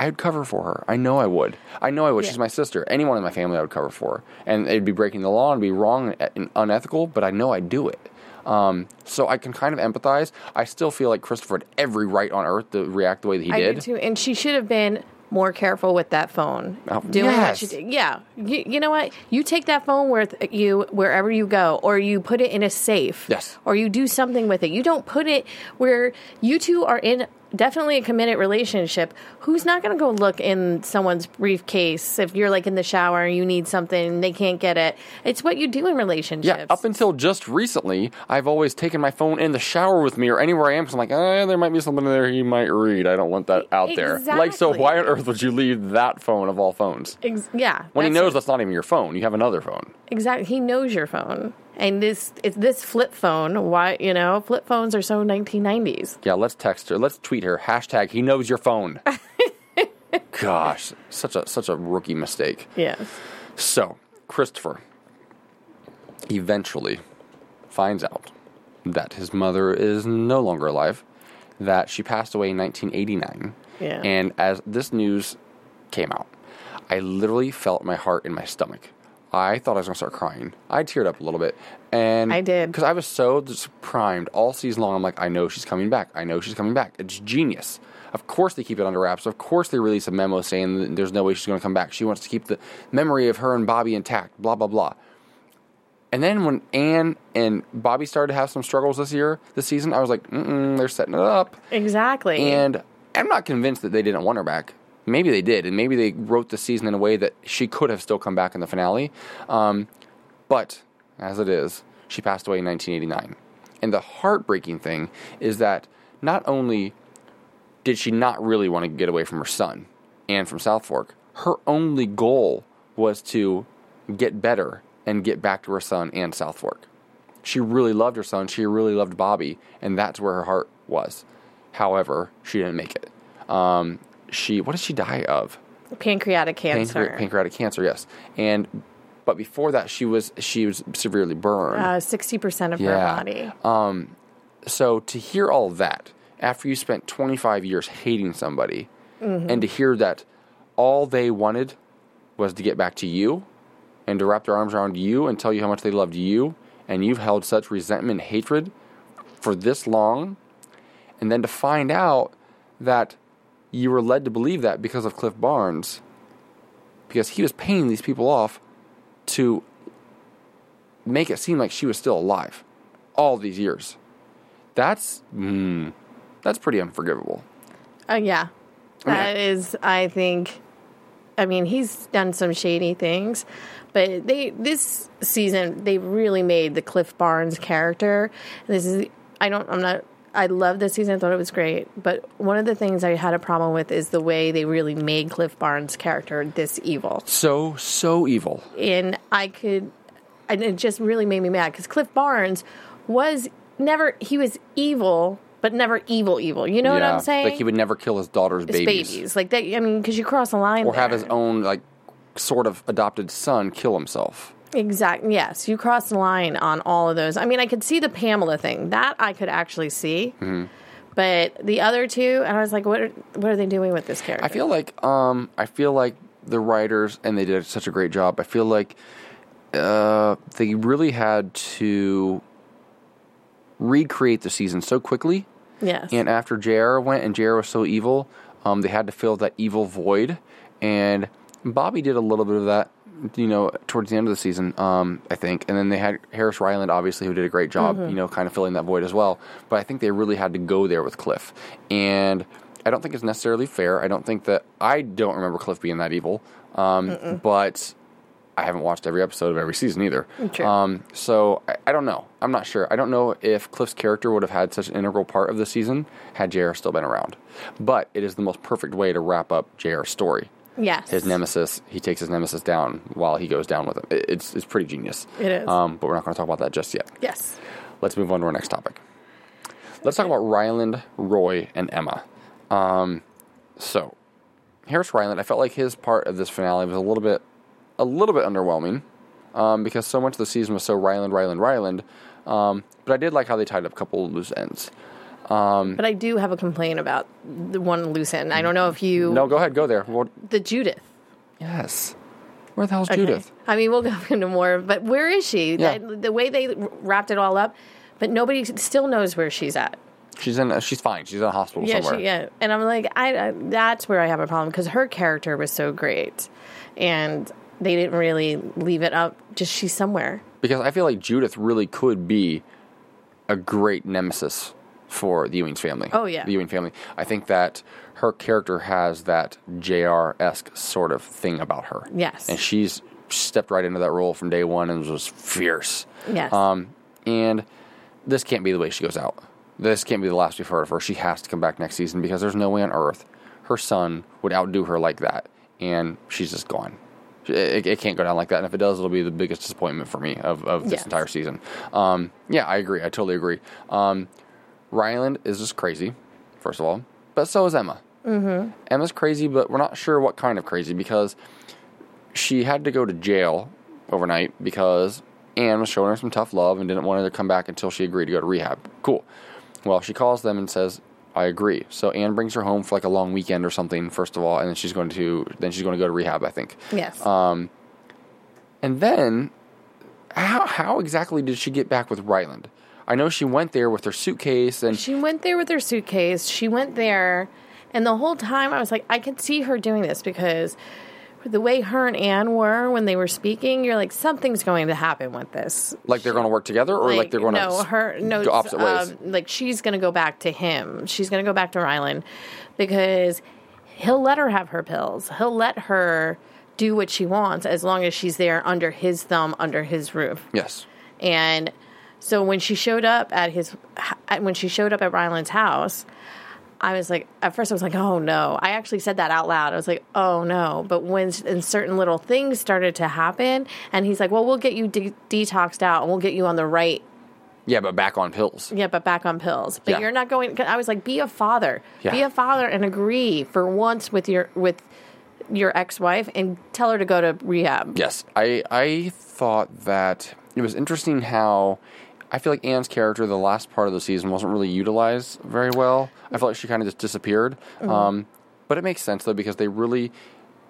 [0.00, 0.84] I would cover for her.
[0.88, 1.58] I know I would.
[1.82, 2.24] I know I would.
[2.24, 2.30] Yeah.
[2.30, 2.86] She's my sister.
[2.88, 4.24] Anyone in my family, I would cover for.
[4.46, 7.68] And it'd be breaking the law and be wrong and unethical, but I know I'd
[7.68, 8.00] do it.
[8.46, 10.32] Um, so I can kind of empathize.
[10.56, 13.44] I still feel like Christopher had every right on earth to react the way that
[13.44, 13.82] he I did.
[13.82, 16.78] too, and she should have been more careful with that phone.
[16.88, 17.58] Oh, doing what yes.
[17.58, 17.92] she did.
[17.92, 19.12] Yeah, you, you know what?
[19.28, 22.70] You take that phone with you wherever you go, or you put it in a
[22.70, 23.26] safe.
[23.28, 23.58] Yes.
[23.66, 24.70] Or you do something with it.
[24.70, 29.14] You don't put it where you two are in definitely a committed relationship.
[29.40, 33.24] Who's not going to go look in someone's briefcase if you're like in the shower
[33.24, 34.96] and you need something and they can't get it?
[35.24, 36.46] It's what you do in relationships.
[36.58, 40.28] Yeah, up until just recently, I've always taken my phone in the shower with me
[40.28, 40.84] or anywhere I am.
[40.84, 43.06] Because I'm like, eh, there might be something in there he might read.
[43.06, 44.18] I don't want that out there.
[44.20, 47.18] Like, so why on earth would you leave that phone of all phones?
[47.22, 47.86] Ex- yeah.
[47.92, 49.92] When he knows that's not even your phone, you have another phone.
[50.08, 50.44] Exactly.
[50.44, 51.52] He knows your phone.
[51.80, 56.18] And this it's this flip phone, why you know, flip phones are so 1990s.
[56.22, 56.98] Yeah, let's text her.
[56.98, 57.58] Let's tweet her.
[57.64, 59.00] Hashtag he knows your phone.
[60.40, 62.68] Gosh, such a such a rookie mistake.
[62.76, 62.98] Yes.
[63.56, 63.96] So,
[64.28, 64.82] Christopher
[66.30, 67.00] eventually
[67.70, 68.30] finds out
[68.84, 71.02] that his mother is no longer alive,
[71.58, 73.54] that she passed away in 1989.
[73.80, 74.02] Yeah.
[74.04, 75.36] And as this news
[75.90, 76.26] came out,
[76.90, 78.90] I literally felt my heart in my stomach.
[79.32, 80.54] I thought I was going to start crying.
[80.68, 81.56] I teared up a little bit.
[81.92, 82.70] And I did.
[82.70, 83.44] Because I was so
[83.80, 84.96] primed all season long.
[84.96, 86.08] I'm like, I know she's coming back.
[86.14, 86.94] I know she's coming back.
[86.98, 87.78] It's genius.
[88.12, 89.26] Of course they keep it under wraps.
[89.26, 91.74] Of course they release a memo saying that there's no way she's going to come
[91.74, 91.92] back.
[91.92, 92.58] She wants to keep the
[92.90, 94.40] memory of her and Bobby intact.
[94.42, 94.94] Blah blah blah.
[96.12, 99.92] And then when Anne and Bobby started to have some struggles this year, this season,
[99.92, 101.56] I was like, they're setting it up.
[101.70, 102.50] Exactly.
[102.50, 102.82] And
[103.14, 104.74] I'm not convinced that they didn't want her back.
[105.06, 107.90] Maybe they did, and maybe they wrote the season in a way that she could
[107.90, 109.10] have still come back in the finale.
[109.48, 109.88] Um,
[110.48, 110.82] but
[111.18, 113.36] as it is, she passed away in 1989.
[113.82, 115.86] And the heartbreaking thing is that
[116.20, 116.92] not only
[117.84, 119.86] did she not really want to get away from her son
[120.28, 122.64] and from Southfork, her only goal
[122.96, 123.64] was to
[124.16, 126.82] get better and get back to her son and Southfork.
[127.42, 128.48] She really loved her son.
[128.48, 131.24] She really loved Bobby, and that's where her heart was.
[131.72, 133.10] However, she didn't make it.
[133.50, 133.98] Um,
[134.30, 135.58] she what did she die of?
[135.98, 137.06] pancreatic cancer.
[137.08, 138.06] Pancre- pancreatic cancer, yes.
[138.36, 138.68] And
[139.24, 141.82] but before that, she was she was severely burned.
[141.82, 143.16] Uh, 60% of her Yeah.
[143.16, 143.52] body.
[144.66, 148.88] so to hear all that after you spent 25 years hating somebody,
[149.20, 149.50] Mm-hmm.
[149.50, 150.24] and to hear that
[150.76, 151.74] all they wanted
[152.38, 153.44] was to get back to you,
[154.06, 156.54] and to wrap their arms around you and tell you how much they loved you,
[156.88, 158.72] and you've held such resentment and hatred
[159.34, 160.36] for this long,
[161.20, 162.32] and then to find out
[162.80, 163.14] that
[163.70, 166.00] you were led to believe that because of Cliff Barnes,
[167.08, 168.60] because he was paying these people off
[169.26, 169.62] to
[171.06, 172.64] make it seem like she was still alive
[173.14, 173.96] all these years.
[174.74, 175.92] That's mm,
[176.42, 177.44] that's pretty unforgivable.
[178.08, 178.48] Uh, yeah.
[179.04, 180.60] I mean, that is, I think,
[181.38, 183.46] I mean, he's done some shady things,
[183.92, 188.30] but they, this season, they really made the Cliff Barnes character.
[188.66, 189.06] This is,
[189.40, 191.14] I don't, I'm not, I love this season.
[191.14, 191.88] I thought it was great.
[192.00, 194.94] But one of the things I had a problem with is the way they really
[194.94, 197.22] made Cliff Barnes' character this evil.
[197.26, 198.62] So so evil.
[198.78, 199.90] and I could,
[200.48, 202.62] and it just really made me mad because Cliff Barnes
[203.08, 206.66] was never he was evil, but never evil evil.
[206.68, 207.46] You know what I'm saying?
[207.48, 209.36] Like he would never kill his daughter's His babies, babies.
[209.36, 209.64] like that.
[209.64, 211.18] I mean, because you cross a line, or have there.
[211.18, 211.80] his own like
[212.36, 214.54] sort of adopted son kill himself.
[214.74, 215.32] Exactly.
[215.34, 217.36] Yes, you cross the line on all of those.
[217.36, 220.64] I mean, I could see the Pamela thing that I could actually see, Mm-hmm.
[221.14, 223.00] but the other two, and I was like, what?
[223.00, 224.44] Are, what are they doing with this character?
[224.44, 226.14] I feel like um I feel like
[226.46, 228.38] the writers and they did such a great job.
[228.38, 228.94] I feel like
[229.74, 232.40] uh they really had to
[233.78, 235.46] recreate the season so quickly.
[235.80, 236.10] yes.
[236.12, 238.28] And after JR went and JR was so evil,
[238.64, 240.38] um, they had to fill that evil void.
[240.82, 241.28] And
[241.64, 242.90] Bobby did a little bit of that,
[243.36, 245.64] you know, towards the end of the season, um, I think.
[245.68, 248.46] And then they had Harris Ryland, obviously, who did a great job, you know, kind
[248.46, 249.38] of filling that void as well.
[249.68, 251.52] But I think they really had to go there with Cliff.
[251.90, 252.44] And
[252.86, 254.02] I don't think it's necessarily fair.
[254.02, 256.42] I don't think that I don't remember Cliff being that evil.
[256.76, 257.94] Um, but
[258.56, 260.26] I haven't watched every episode of every season either.
[260.64, 262.26] Um, so I, I don't know.
[262.42, 262.86] I'm not sure.
[262.92, 265.66] I don't know if Cliff's character would have had such an integral part of the
[265.66, 267.36] season had JR still been around.
[267.78, 270.48] But it is the most perfect way to wrap up JR's story.
[270.78, 271.10] Yes.
[271.10, 274.04] His nemesis, he takes his nemesis down while he goes down with him.
[274.10, 275.26] It- It's, it's pretty genius.
[275.38, 275.68] It is.
[275.68, 277.10] Um, but we're not going to talk about that just yet.
[277.20, 277.58] Yes.
[278.00, 279.00] Let's move on to our next topic.
[280.02, 282.24] Let's talk about Ryland, Roy, and Emma.
[282.70, 283.22] Um,
[283.76, 284.16] so,
[284.86, 287.42] Harris Ryland, I felt like his part of this finale was a little bit,
[287.98, 289.02] a little bit underwhelming,
[289.54, 292.02] um, because so much of the season was so Ryland, Ryland, Ryland.
[292.46, 294.90] Um, but I did like how they tied up a couple of loose ends.
[295.50, 298.52] But I do have a complaint about the one loose end.
[298.52, 300.04] I don't know if you No, go ahead, go there.
[300.04, 300.28] What?
[300.50, 301.00] the Judith.
[301.60, 302.14] Yes.
[302.76, 303.16] Where the hell's Okay.
[303.16, 303.50] Judith?
[303.66, 305.74] I mean, we'll go into more, but where is she?
[305.76, 305.98] Yeah.
[305.98, 307.74] The, the way they wrapped it all up,
[308.20, 309.98] but nobody still knows where she's at.
[310.38, 310.70] She's in.
[310.72, 311.26] Uh, she's fine.
[311.26, 312.20] She's in a hospital Yeah, somewhere.
[312.20, 312.48] she, yeah.
[312.60, 315.70] And I'm like, I, I that's where I have a problem because her character was
[315.72, 316.48] so great,
[316.96, 319.36] and they didn't really leave it up.
[319.54, 320.42] Just she's somewhere.
[320.62, 322.62] Because I feel like Judith really could be
[323.48, 324.72] a great nemesis
[325.10, 326.08] for the Ewing's family.
[326.12, 326.44] Oh, yeah.
[326.44, 326.92] the Ewing family.
[327.16, 327.82] I think that
[328.14, 330.30] her character has that Jr.
[330.40, 332.06] esque sort of thing about her.
[332.14, 332.48] Yes.
[332.48, 336.06] and she's stepped right into that role from day one and was fierce.
[336.32, 336.52] Yes.
[336.52, 336.94] Um,
[337.26, 337.64] and
[338.26, 339.42] this can't be the way she goes out.
[339.78, 341.00] This can't be the last we've heard of her.
[341.00, 343.24] She has to come back next season because there's no way on earth
[343.64, 345.46] her son would outdo her like that,
[345.78, 346.96] and she's just gone.
[347.46, 349.62] It, it can't go down like that, and if it does, it'll be the biggest
[349.62, 351.04] disappointment for me of, of this Yes.
[351.04, 351.60] entire season.
[351.92, 352.98] Um, yeah, I agree.
[353.00, 353.60] I totally agree.
[353.88, 354.26] Um,
[354.90, 356.14] Ryland is just crazy,
[356.58, 358.00] first of all, but so is Emma.
[358.24, 358.70] Mm-hmm.
[358.90, 361.36] Emma's crazy, but we're not sure what kind of crazy because
[362.34, 363.70] she had to go to jail
[364.10, 365.22] overnight because
[365.56, 367.90] Anne was showing her some tough love and didn't want her to come back until
[367.90, 368.78] she agreed to go to rehab.
[369.02, 369.24] Cool.
[369.84, 371.00] Well, she calls them and says,
[371.34, 374.10] "I agree." So Anne brings her home for like a long weekend or something.
[374.10, 376.44] First of all, and then she's going to then she's going to go to rehab.
[376.44, 376.76] I think.
[376.92, 377.24] Yes.
[377.24, 377.70] Um,
[378.82, 379.50] and then,
[380.34, 382.68] how how exactly did she get back with Ryland?
[383.10, 386.46] I know she went there with her suitcase and She went there with her suitcase.
[386.46, 387.48] She went there,
[387.92, 390.76] and the whole time I was like, I could see her doing this because
[391.44, 394.94] the way her and Anne were when they were speaking, you're like something's going to
[394.94, 395.92] happen with this.
[396.06, 398.52] Like they're going to work together, or like, they're going no, to her no go
[398.52, 399.10] opposite ways.
[399.10, 401.06] um, like she's going to go back to him.
[401.06, 402.22] She's going to go back to Ryland
[402.76, 403.42] because
[403.96, 405.30] he'll let her have her pills.
[405.36, 406.38] He'll let her
[406.76, 410.46] do what she wants as long as she's there under his thumb, under his roof.
[410.52, 410.86] yes.
[411.18, 411.72] And
[412.20, 413.74] so when she showed up at his
[414.40, 416.06] when she showed up at Ryland's house,
[416.80, 418.58] I was like, at first I was like, oh no.
[418.62, 419.72] I actually said that out loud.
[419.72, 420.84] I was like, oh no.
[420.88, 424.72] But when and certain little things started to happen, and he's like, well, we'll get
[424.74, 427.02] you de- detoxed out, and we'll get you on the right
[427.66, 428.72] Yeah, but back on pills.
[428.74, 429.78] yeah, but back on pills.
[429.84, 429.98] But Yeah.
[430.00, 430.58] you're not going.
[430.60, 431.82] I was like, be a father.
[432.02, 432.12] Yeah.
[432.12, 434.80] Be a father and agree for once with your with
[435.52, 437.98] your ex wife and tell her to go to rehab.
[437.98, 441.78] Yes, I I thought that it was interesting how
[442.32, 445.70] I feel like Anne's character the last part of the season wasn't really utilized very
[445.70, 446.10] well.
[446.30, 447.56] I feel like she kind of just disappeared.
[447.80, 448.26] Um,
[448.68, 450.12] but it makes sense though because they really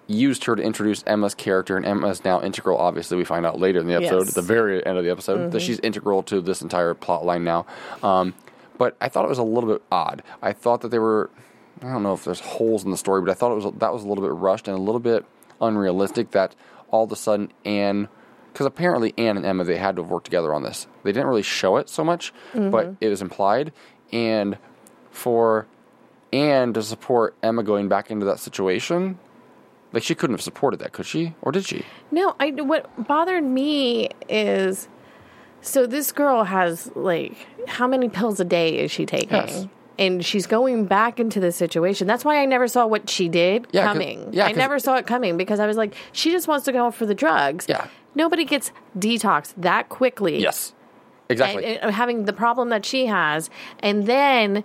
[0.07, 2.77] used her to introduce Emma's character, and Emma's now integral.
[2.77, 4.29] Obviously, we find out later in the episode, Yes.
[4.29, 7.43] at the very end of the episode, that she's integral to this entire plot line
[7.43, 7.65] now.
[8.03, 8.33] Um,
[8.77, 10.23] but I thought it was a little bit odd.
[10.41, 11.29] I thought that they were.
[11.83, 13.93] I don't know if there's holes in the story, but I thought it was that
[13.93, 15.23] was a little bit rushed and a little bit
[15.61, 16.31] unrealistic.
[16.31, 16.55] That
[16.89, 18.09] all of a sudden Anne,
[18.51, 20.87] because apparently Anne and Emma they had to have worked together on this.
[21.03, 22.93] They didn't really show it so much, but mm-hmm.
[22.99, 23.71] it was implied.
[24.11, 24.57] And
[25.09, 25.67] for
[26.33, 29.19] Anne to support Emma going back into that situation,
[29.93, 31.35] like she couldn't have supported that, could she?
[31.41, 31.85] Or did she?
[32.11, 34.87] No, I what bothered me is
[35.61, 39.37] so this girl has like how many pills a day is she taking?
[39.37, 39.67] Yes.
[39.99, 42.07] And she's going back into the situation.
[42.07, 44.29] That's why I never saw what she did Yeah, coming.
[44.33, 46.89] yeah, I never saw it coming because I was like, she just wants to go
[46.91, 47.65] for the drugs.
[47.69, 47.87] Yeah.
[48.15, 50.39] Nobody gets detoxed that quickly.
[50.41, 50.73] Yes,
[51.29, 51.65] exactly.
[51.65, 53.49] And, and having the problem that she has,
[53.79, 54.63] and then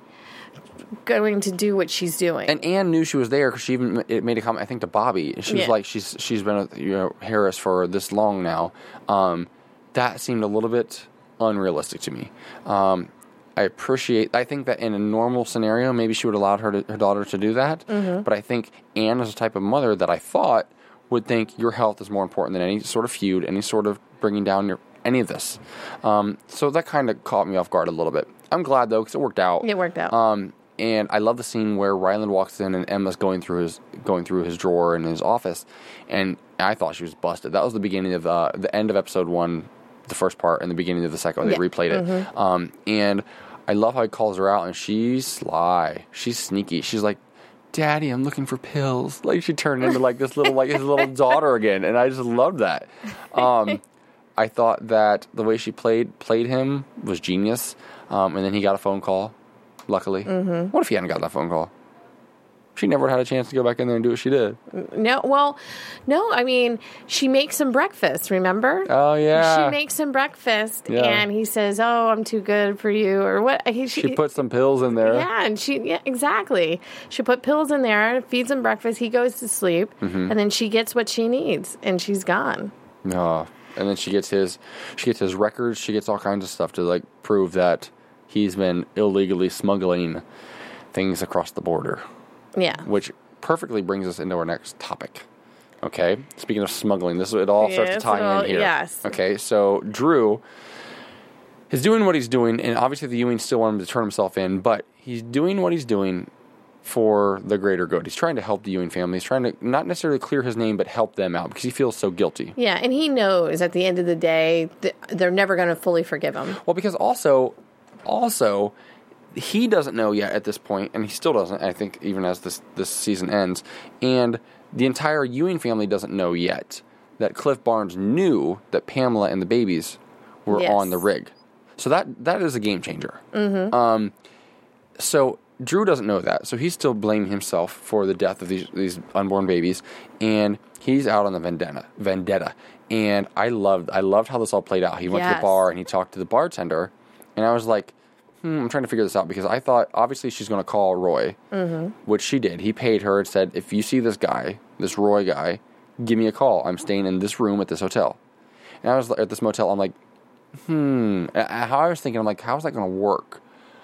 [1.04, 2.48] going to do what she's doing.
[2.48, 4.86] And Anne knew she was there because she even made a comment, I think, to
[4.86, 5.34] Bobby.
[5.40, 5.68] She was Yeah.
[5.70, 8.72] like, "She's she's been with you know Harris for this long now."
[9.08, 9.48] Um,
[9.94, 11.06] that seemed a little bit
[11.40, 12.30] unrealistic to me.
[12.64, 13.08] Um,
[13.56, 14.34] I appreciate.
[14.34, 17.24] I think that in a normal scenario, maybe she would allowed her to, her daughter
[17.24, 17.86] to do that.
[17.86, 18.22] Mm-hmm.
[18.22, 20.70] But I think Anne is the type of mother that I thought
[21.08, 23.98] would think your health is more important than any sort of feud, any sort of
[24.20, 25.58] bringing down your any of this.
[26.02, 28.28] Um, so that kind of caught me off guard a little bit.
[28.50, 29.64] I'm glad though because it worked out.
[29.64, 30.12] It worked out.
[30.12, 33.80] Um, and I love the scene where Ryland walks in and Emma's going through his
[34.04, 35.64] going through his drawer in his office,
[36.08, 37.52] and I thought she was busted.
[37.52, 39.68] That was the beginning of uh, the end of episode one,
[40.08, 41.44] the first part, and the beginning of the second.
[41.44, 41.58] When Yeah.
[41.58, 43.22] They replayed it, um, and
[43.68, 46.80] I love how he calls her out, and she's sly, she's sneaky.
[46.82, 47.18] She's like,
[47.72, 51.06] "Daddy, I'm looking for pills." Like she turned into like this little like his little
[51.14, 52.88] daughter again, and I just loved that.
[53.34, 53.80] Um,
[54.38, 57.74] I thought that the way she played played him was genius.
[58.10, 59.34] Um, and then he got a phone call.
[59.88, 60.70] Luckily, mm-hmm.
[60.70, 61.70] what if he hadn't got that phone call?
[62.76, 64.56] She never had a chance to go back in there and do what she did.
[64.94, 65.58] No, well,
[66.06, 66.30] no.
[66.32, 68.30] I mean, she makes him breakfast.
[68.30, 68.84] Remember?
[68.88, 71.02] Oh yeah, She makes him breakfast, Yeah.
[71.04, 73.66] and he says, "Oh, I'm too good for you," or what?
[73.66, 75.14] He, she put some pills in there.
[75.14, 76.80] yeah, and she yeah, exactly.
[77.08, 78.98] She put pills in there, feeds him breakfast.
[78.98, 80.30] He goes to sleep, Mm-hmm.
[80.30, 82.72] and then she gets what she needs, and she's gone.
[83.12, 84.58] Oh, and then she gets his
[84.96, 85.78] she gets his records.
[85.78, 87.90] She gets all kinds of stuff to like prove that
[88.26, 90.20] he's been illegally smuggling
[90.92, 92.00] things across the border.
[92.56, 95.22] Yeah, which perfectly brings us into our next topic.
[95.82, 98.60] Okay, speaking of smuggling, this it all starts to Yes, tie it all- in here.
[98.60, 99.00] yes.
[99.04, 100.40] Okay, so Drew
[101.70, 104.38] is doing what he's doing, and obviously the Ewing still want him to turn himself
[104.38, 106.30] in, but he's doing what he's doing
[106.82, 108.06] for the greater good.
[108.06, 109.16] He's trying to help the Ewing family.
[109.16, 111.96] He's trying to not necessarily clear his name, but help them out because he feels
[111.96, 112.54] so guilty.
[112.56, 115.76] yeah, and he knows at the end of the day th- they're never going to
[115.76, 116.56] fully forgive him.
[116.64, 117.54] Well, because also,
[118.04, 118.72] also,
[119.36, 121.62] he doesn't know yet at this point, and he still doesn't.
[121.62, 123.62] I think even as this this season ends,
[124.02, 124.40] and
[124.72, 126.82] the entire Ewing family doesn't know yet
[127.18, 129.98] that Cliff Barnes knew that Pamela and the babies
[130.44, 130.70] were Yes.
[130.72, 131.30] on the rig.
[131.76, 133.20] So that that is a game changer.
[133.32, 133.74] Mm-hmm.
[133.74, 134.12] Um,
[134.98, 138.66] so Drew doesn't know that, so he's still blaming himself for the death of these
[138.72, 139.82] these unborn babies,
[140.20, 141.86] and he's out on the vendetta.
[141.98, 142.54] Vendetta,
[142.90, 145.00] and I loved I loved how this all played out.
[145.00, 146.90] He went to the bar and he talked to the bartender,
[147.36, 147.92] and I was like,
[148.42, 150.96] hmm, I'm trying to figure this out because I thought obviously she's going to call
[150.96, 151.88] Roy, mm-hmm.
[152.08, 152.60] which she did.
[152.60, 155.60] He paid her and said, if you see this guy, this Roy guy,
[156.04, 156.66] give me a call.
[156.66, 158.16] I'm staying in this room at this hotel,
[158.82, 159.70] and I was at this motel.
[159.70, 159.92] I'm like,
[160.66, 161.26] hmm.
[161.34, 163.40] And How I was thinking, I'm like, how's that going to work?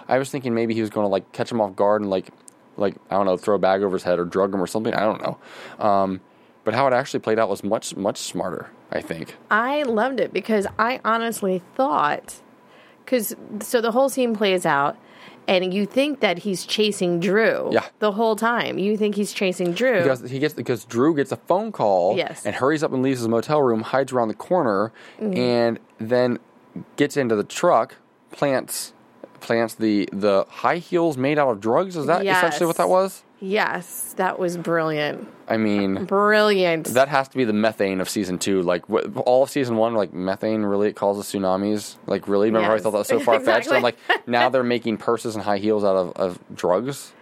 [0.09, 2.29] I was thinking maybe he was going to like catch him off guard and like,
[2.77, 4.95] like I don't know, throw a bag over his head or drug him or something.
[4.95, 5.85] I don't know.
[5.85, 6.21] Um,
[6.65, 8.71] but how it actually played out was much much smarter.
[8.91, 9.37] I think.
[9.51, 12.43] I loved it because I honestly thought,
[13.05, 14.97] because so the whole scene plays out,
[15.49, 17.69] and you think that he's chasing Drew.
[17.73, 17.85] Yeah.
[17.99, 20.03] The whole time, you think he's chasing Drew.
[20.03, 22.47] because he gets because Drew gets a phone call Yes.
[22.47, 25.37] and hurries up and leaves his motel room, hides around the corner, Mm-hmm.
[25.37, 26.39] and then
[26.97, 27.97] gets into the truck,
[28.31, 28.93] plants
[29.41, 31.97] plants the the high heels made out of drugs.
[31.97, 33.25] Is that essentially what that was?
[33.43, 35.29] Yes, that was brilliant.
[35.49, 36.87] I mean, Brilliant.
[36.95, 38.63] that has to be the methane of season two.
[38.63, 41.97] Like wh- all of season one, like methane really it causes tsunamis.
[42.07, 43.67] Like really, remember how I thought that was so far fetched?
[43.67, 43.77] Exactly.
[43.77, 47.13] I'm like, now they're making purses and high heels out of, of drugs.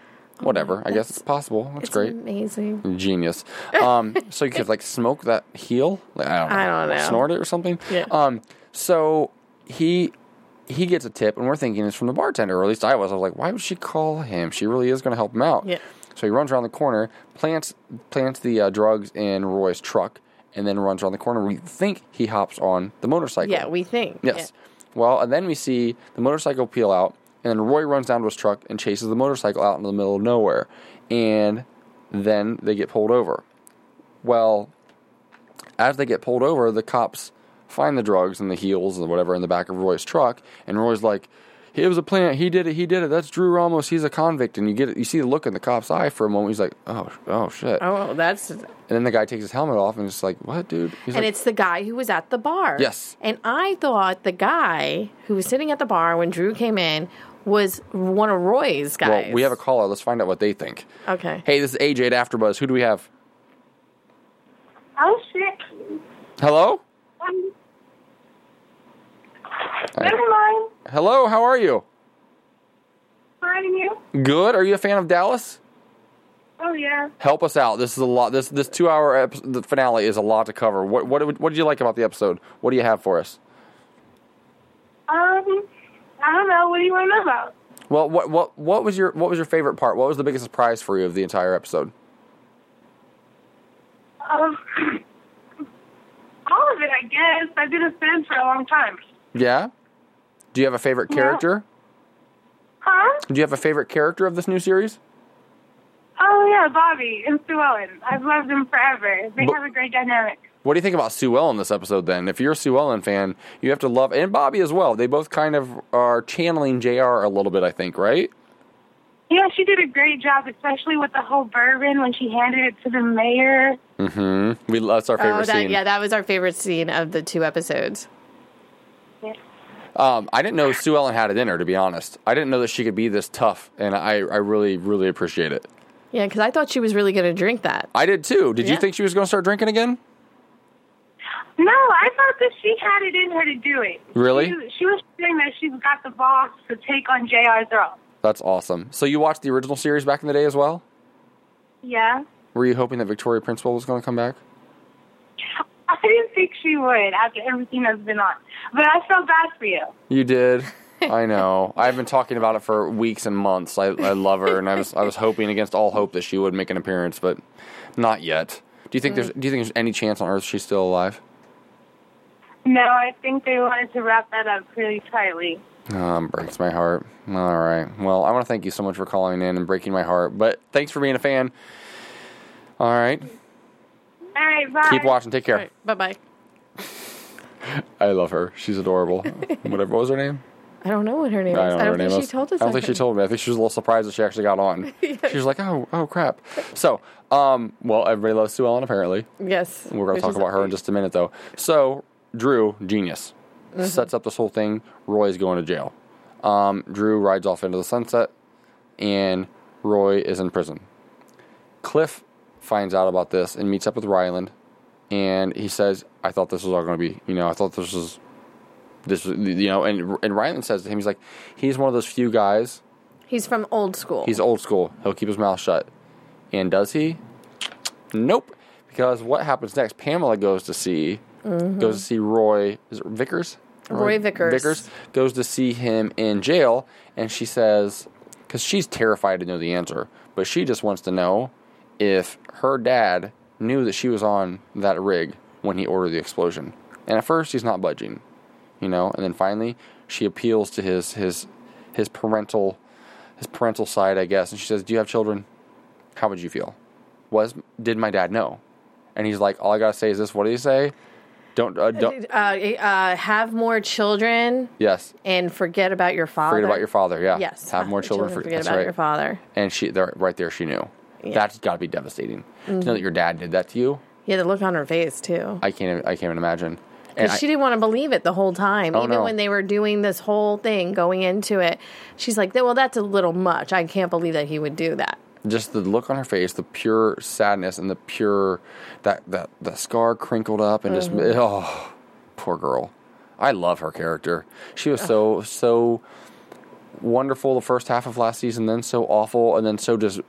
[0.41, 0.83] Whatever.
[0.87, 1.65] I guess it's possible.
[1.75, 2.13] That's it's great.
[2.13, 2.97] amazing.
[2.99, 3.45] Genius.
[3.83, 6.01] Um, so you could like smoke that heel.
[6.15, 6.55] Like, I don't know.
[6.57, 7.09] I don't know.
[7.09, 7.79] Snort it or something.
[7.91, 8.05] Yeah.
[8.11, 8.41] Um,
[8.73, 9.33] so
[9.67, 10.13] he
[10.69, 12.95] he gets a tip, and we're thinking it's from the bartender, or at least I
[12.95, 13.11] was.
[13.11, 14.51] I was like, why would she call him?
[14.51, 15.67] She really is going to help him out.
[15.67, 15.79] Yeah.
[16.21, 17.73] So he runs around the corner, plants
[18.11, 20.21] plants the uh, drugs in Roy's truck,
[20.55, 21.47] and then runs around the corner.
[21.47, 23.51] We think he hops on the motorcycle.
[23.51, 24.21] Yeah, we think.
[24.23, 24.53] Yes.
[24.95, 28.27] Well, and then we see the motorcycle peel out, and then Roy runs down to
[28.27, 30.69] his truck and chases the motorcycle out into the middle of nowhere.
[31.11, 31.65] And
[32.11, 33.43] then they get pulled over.
[34.23, 34.69] Well,
[35.79, 37.33] as they get pulled over, the cops
[37.67, 40.79] find the drugs and the heels and whatever in the back of Roy's truck, and
[40.79, 41.31] Roy's like,
[41.75, 42.37] "It was a plant.
[42.37, 42.75] He did it.
[42.75, 43.11] He did it.
[43.11, 43.89] That's Drew Ramos.
[43.89, 44.97] He's a convict." And you get it.
[44.97, 46.51] You see the look in the cop's eye for a moment.
[46.51, 49.97] He's like, "Oh, oh shit!" Oh, that's And then the guy takes his helmet off
[49.97, 52.39] and it's like, "What, dude?" He's and like, it's the guy who was at the
[52.39, 52.77] bar.
[52.81, 53.17] Yes.
[53.21, 57.09] And I thought the guy who was sitting at the bar when Drew came in
[57.45, 59.27] was one of Roy's guys.
[59.27, 59.87] "Well, we have a caller.
[59.87, 61.43] Let's find out what they think." Okay.
[61.47, 62.59] Hey, this is AJ at AfterBuzz.
[62.59, 63.09] Who do we have?
[64.99, 66.01] Oh shit.
[66.41, 66.81] Hello?
[67.21, 67.53] Um,
[70.01, 70.71] never mind.
[70.91, 71.83] Hello, how are you?
[73.41, 74.23] Finding you.
[74.23, 74.55] Good.
[74.55, 75.59] Are you a fan of Dallas?
[76.63, 77.09] Oh yeah.
[77.19, 77.77] Help us out.
[77.77, 78.33] This is a lot.
[78.33, 80.85] This this two hour ep- the finale is a lot to cover.
[80.85, 82.39] What what what did you like about the episode?
[82.61, 83.39] What do you have for us?
[85.09, 85.67] Um,
[86.23, 86.69] I don't know.
[86.69, 87.55] What do you want to know about?
[87.89, 89.97] Well, what what what was your what was your favorite part?
[89.97, 91.93] What was the biggest surprise for you of the entire episode?
[94.31, 94.59] Um,
[96.47, 97.53] all of it, I guess.
[97.57, 98.99] I've been a fan for a long time.
[99.35, 99.69] Yeah.
[100.53, 101.17] Do you have a favorite Yeah.
[101.17, 101.65] character?
[102.81, 103.21] Huh?
[103.29, 104.99] Do you have a favorite character of this new series?
[106.19, 107.89] Oh yeah, Bobby and Sue Ellen.
[108.11, 109.31] I've loved them forever.
[109.37, 110.39] They But- have a great dynamic.
[110.63, 112.05] What do you think about Sue Ellen this episode?
[112.05, 114.95] Then, if you're a Sue Ellen fan, you have to love and Bobby as well.
[114.95, 117.23] They both kind of are channeling Jr.
[117.23, 118.31] a little bit, I think, right?
[119.31, 122.75] Yeah, she did a great job, especially with the whole bourbon when she handed it
[122.85, 123.77] to the mayor.
[123.99, 124.71] Mm-hmm.
[124.73, 125.71] We that's our favorite Oh, that, scene.
[125.71, 128.09] yeah, that was our favorite scene of the two episodes.
[129.97, 132.19] Um, I didn't know Sue Ellen had it in her, to be honest.
[132.27, 135.53] I didn't know that she could be this tough, and I, I really, really appreciate
[135.53, 135.67] it.
[136.13, 137.89] Yeah, because I thought she was really going to drink that.
[137.95, 138.55] I did too.
[138.55, 139.99] Did you think she was going to start drinking again?
[141.59, 144.01] No, I thought that she had it in her to do it.
[144.15, 144.47] Really?
[144.47, 147.99] She, she was saying that she's got the boss to take on JR's role.
[148.23, 148.89] That's awesome.
[148.91, 150.83] So you watched the original series back in the day as well?
[151.83, 152.25] Yeah.
[152.55, 154.37] Were you hoping that Victoria Principal was going to come back?
[156.03, 158.35] I didn't think she would after everything that's been on.
[158.73, 159.85] But I felt bad for you.
[160.09, 160.65] You did.
[161.03, 161.73] I know.
[161.77, 163.79] I've been talking about it for weeks and months.
[163.79, 166.37] I, I love her, and I was I was hoping against all hope that she
[166.37, 167.39] would make an appearance, but
[167.97, 168.61] not yet.
[168.91, 171.21] Do you think there's Do you think there's any chance on Earth she's still alive?
[172.67, 175.59] No, I think they wanted to wrap that up really tightly.
[175.89, 177.07] Um, breaks my heart.
[177.29, 177.89] All right.
[177.99, 180.37] Well, I want to thank you so much for calling in and breaking my heart.
[180.37, 181.51] But thanks for being a fan.
[182.79, 183.23] All right.
[184.41, 184.89] All right, bye.
[184.91, 185.31] Keep watching.
[185.31, 185.57] Take care.
[185.57, 186.15] All right, bye bye.
[188.01, 188.53] I love her.
[188.57, 189.19] She's adorable.
[189.63, 189.93] Whatever.
[189.93, 190.43] What was her name?
[190.83, 191.59] I don't know what her name is.
[191.59, 192.11] I don't know her think name.
[192.11, 192.29] she was.
[192.31, 192.63] told us.
[192.63, 193.23] I don't think she told me.
[193.23, 194.95] I think she was a little surprised that she actually got on.
[195.03, 196.41] She was like, "Oh, oh, crap."
[196.75, 199.27] So, um, well, everybody loves Sue Ellen apparently.
[199.39, 199.87] Yes.
[199.91, 201.31] We're going to talk about her in just a minute, though.
[201.57, 202.03] So,
[202.35, 203.35] Drew, genius,
[203.85, 204.81] sets up this whole thing.
[205.07, 205.93] Roy's going to jail.
[206.43, 208.31] Um, Drew rides off into the sunset,
[208.99, 209.47] and
[209.83, 210.81] Roy is in prison.
[211.83, 212.25] Cliff
[212.61, 214.51] finds out about this and meets up with Ryland,
[215.11, 217.73] and he says, "I thought this was all going to be, you know, I thought
[217.73, 218.21] this was,
[219.05, 221.21] this was, you know." And and Ryland says to him, "He's like,
[221.57, 222.83] he's one of those few guys.
[223.27, 224.25] He's from old school.
[224.27, 224.93] He's old school.
[225.03, 225.89] He'll keep his mouth shut."
[226.53, 227.17] And does he?
[228.13, 228.57] Nope.
[228.89, 229.97] Because what happens next?
[229.97, 231.79] Pamela goes to see mm-hmm.
[231.79, 232.79] goes to see Roy.
[232.91, 233.57] Is it Vickers?
[233.89, 234.53] Roy Vickers.
[234.53, 238.09] Vickers goes to see him in jail, and she says,
[238.47, 241.51] because she's terrified to know the answer, but she just wants to know
[242.01, 246.73] if her dad knew that she was on that rig when he ordered the explosion.
[247.07, 248.21] And at first, he's not budging,
[248.81, 249.11] you know.
[249.15, 249.77] And then finally,
[250.09, 251.47] she appeals to his his
[251.93, 252.79] his parental
[253.37, 255.45] his parental side, I guess, and she says, "Do you have children?
[256.17, 256.75] How would you feel?
[257.31, 258.61] Was did my dad know?"
[259.15, 260.35] And he's like, "All I gotta say is this.
[260.35, 260.93] What do he say?
[261.55, 262.25] Don't uh, don't.
[262.31, 265.15] Uh, uh, have more children Yes.
[265.25, 266.57] and forget about your father.
[266.57, 267.21] Forget about your father.
[267.21, 267.39] Yeah.
[267.39, 267.71] Yes.
[267.71, 268.31] Have more children.
[268.31, 268.85] Forget that's about right.
[268.85, 269.41] your father.
[269.57, 270.89] And she, there, right there, she knew.
[271.23, 271.27] Yeah.
[271.31, 271.35] Mm-hmm.
[271.35, 272.45] That's got to be devastating.
[272.67, 275.21] To know that your dad did that to you, Yeah, the look on her face
[275.21, 275.59] too.
[275.63, 276.05] I can't.
[276.07, 276.79] I can't even imagine.
[277.15, 278.95] Because she didn't want to believe it the whole time.
[278.95, 279.25] Oh, Even no.
[279.25, 281.79] when they were doing this whole thing, going into it,
[282.17, 283.73] she's like, "Well, that's a little much.
[283.73, 286.63] I can't believe that he would do that." just the look on her face, the
[286.63, 288.61] pure sadness, and the pure
[289.03, 291.39] that that the scar crinkled up, and just Mm-hmm.
[291.39, 291.93] oh,
[292.37, 292.91] poor girl.
[293.39, 294.45] I love her character.
[294.75, 296.01] She was so so
[297.03, 300.21] wonderful the first half of last season, then so awful, and then so just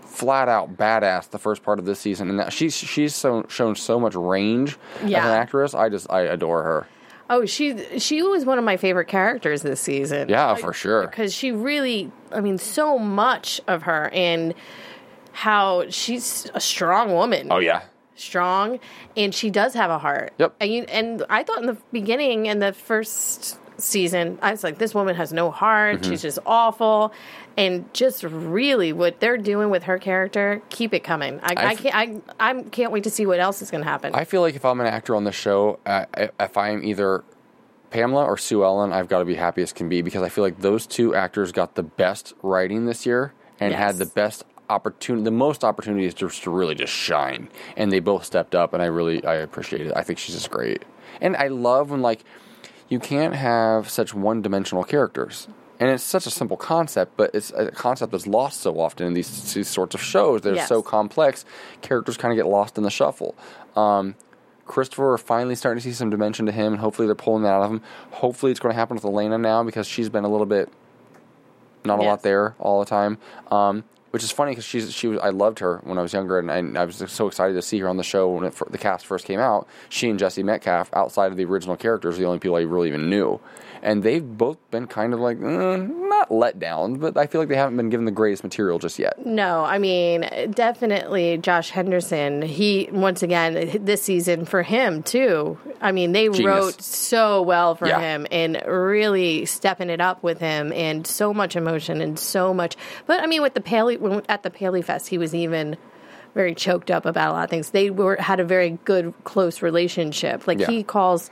[0.00, 2.30] flat out badass the first part of this season.
[2.30, 5.74] And that she's she's so shown so much range as an actress.
[5.74, 6.86] I just I adore her.
[7.28, 10.28] Oh, she she was one of my favorite characters this season.
[10.28, 11.06] Yeah, for sure.
[11.06, 14.54] because she really, I mean, so much of her and
[15.32, 17.48] how she's a strong woman.
[17.50, 17.82] Oh yeah,
[18.14, 18.78] strong,
[19.16, 20.34] and she does have a heart.
[20.38, 20.54] Yep.
[20.60, 24.78] And you, and I thought in the beginning in the first season, I was like,
[24.78, 26.00] this woman has no heart.
[26.00, 26.10] Mm-hmm.
[26.10, 27.12] She's just awful,
[27.56, 31.40] and just really what they're doing with her character, keep it coming.
[31.42, 32.24] I, I I've- can't.
[32.38, 34.14] I I can't wait to see what else is going to happen.
[34.14, 36.06] I feel like if I'm an actor on the show, uh,
[36.40, 37.24] if I'm either
[37.90, 40.44] Pamela or Sue Ellen, I've got to be happy as can be because I feel
[40.44, 45.24] like those two actors got the best writing this year and had the best opportunity,
[45.24, 47.48] the most opportunities just to really just shine.
[47.76, 49.92] And they both stepped up, and I really I appreciate it.
[49.96, 50.84] I think she's just great,
[51.20, 52.24] and I love when like
[52.88, 55.48] you can't have such one-dimensional characters.
[55.78, 59.12] And it's such a simple concept, but it's a concept that's lost so often in
[59.12, 60.40] these, these sorts of shows.
[60.40, 60.68] They're Yes.
[60.68, 61.44] so complex,
[61.82, 63.34] characters kind of get lost in the shuffle.
[63.76, 64.14] Um,
[64.64, 67.50] Christopher are finally starting to see some dimension to him, and hopefully they're pulling that
[67.52, 67.82] out of him.
[68.12, 70.70] Hopefully it's going to happen with Elena now because she's been a little bit
[71.84, 72.08] not a Yes.
[72.08, 73.18] lot there all the time.
[73.50, 73.84] Um,
[74.16, 76.50] which is funny because she's she was I loved her when I was younger, and,
[76.50, 79.04] and I was so excited to see her on the show when it, the cast
[79.04, 79.68] first came out.
[79.90, 82.88] She and Jesse Metcalfe, outside of the original characters, are the only people I really
[82.88, 83.38] even knew,
[83.82, 87.48] and they've both been kind of like mm, not let down, but I feel like
[87.50, 89.26] they haven't been given the greatest material just yet.
[89.26, 92.40] No, I mean, definitely Josh Henderson.
[92.40, 95.58] He, once again, this season for him, too.
[95.80, 96.44] I mean, they Genius.
[96.46, 98.00] wrote so well for Yeah.
[98.00, 102.76] him and really stepping it up with him and so much emotion and so much.
[103.06, 105.76] But I mean, with the Paley, when- at the Paley Fest, he was even
[106.34, 107.70] very choked up about a lot of things.
[107.70, 110.46] They were had a very good, close relationship.
[110.46, 110.66] Like Yeah.
[110.66, 111.30] he calls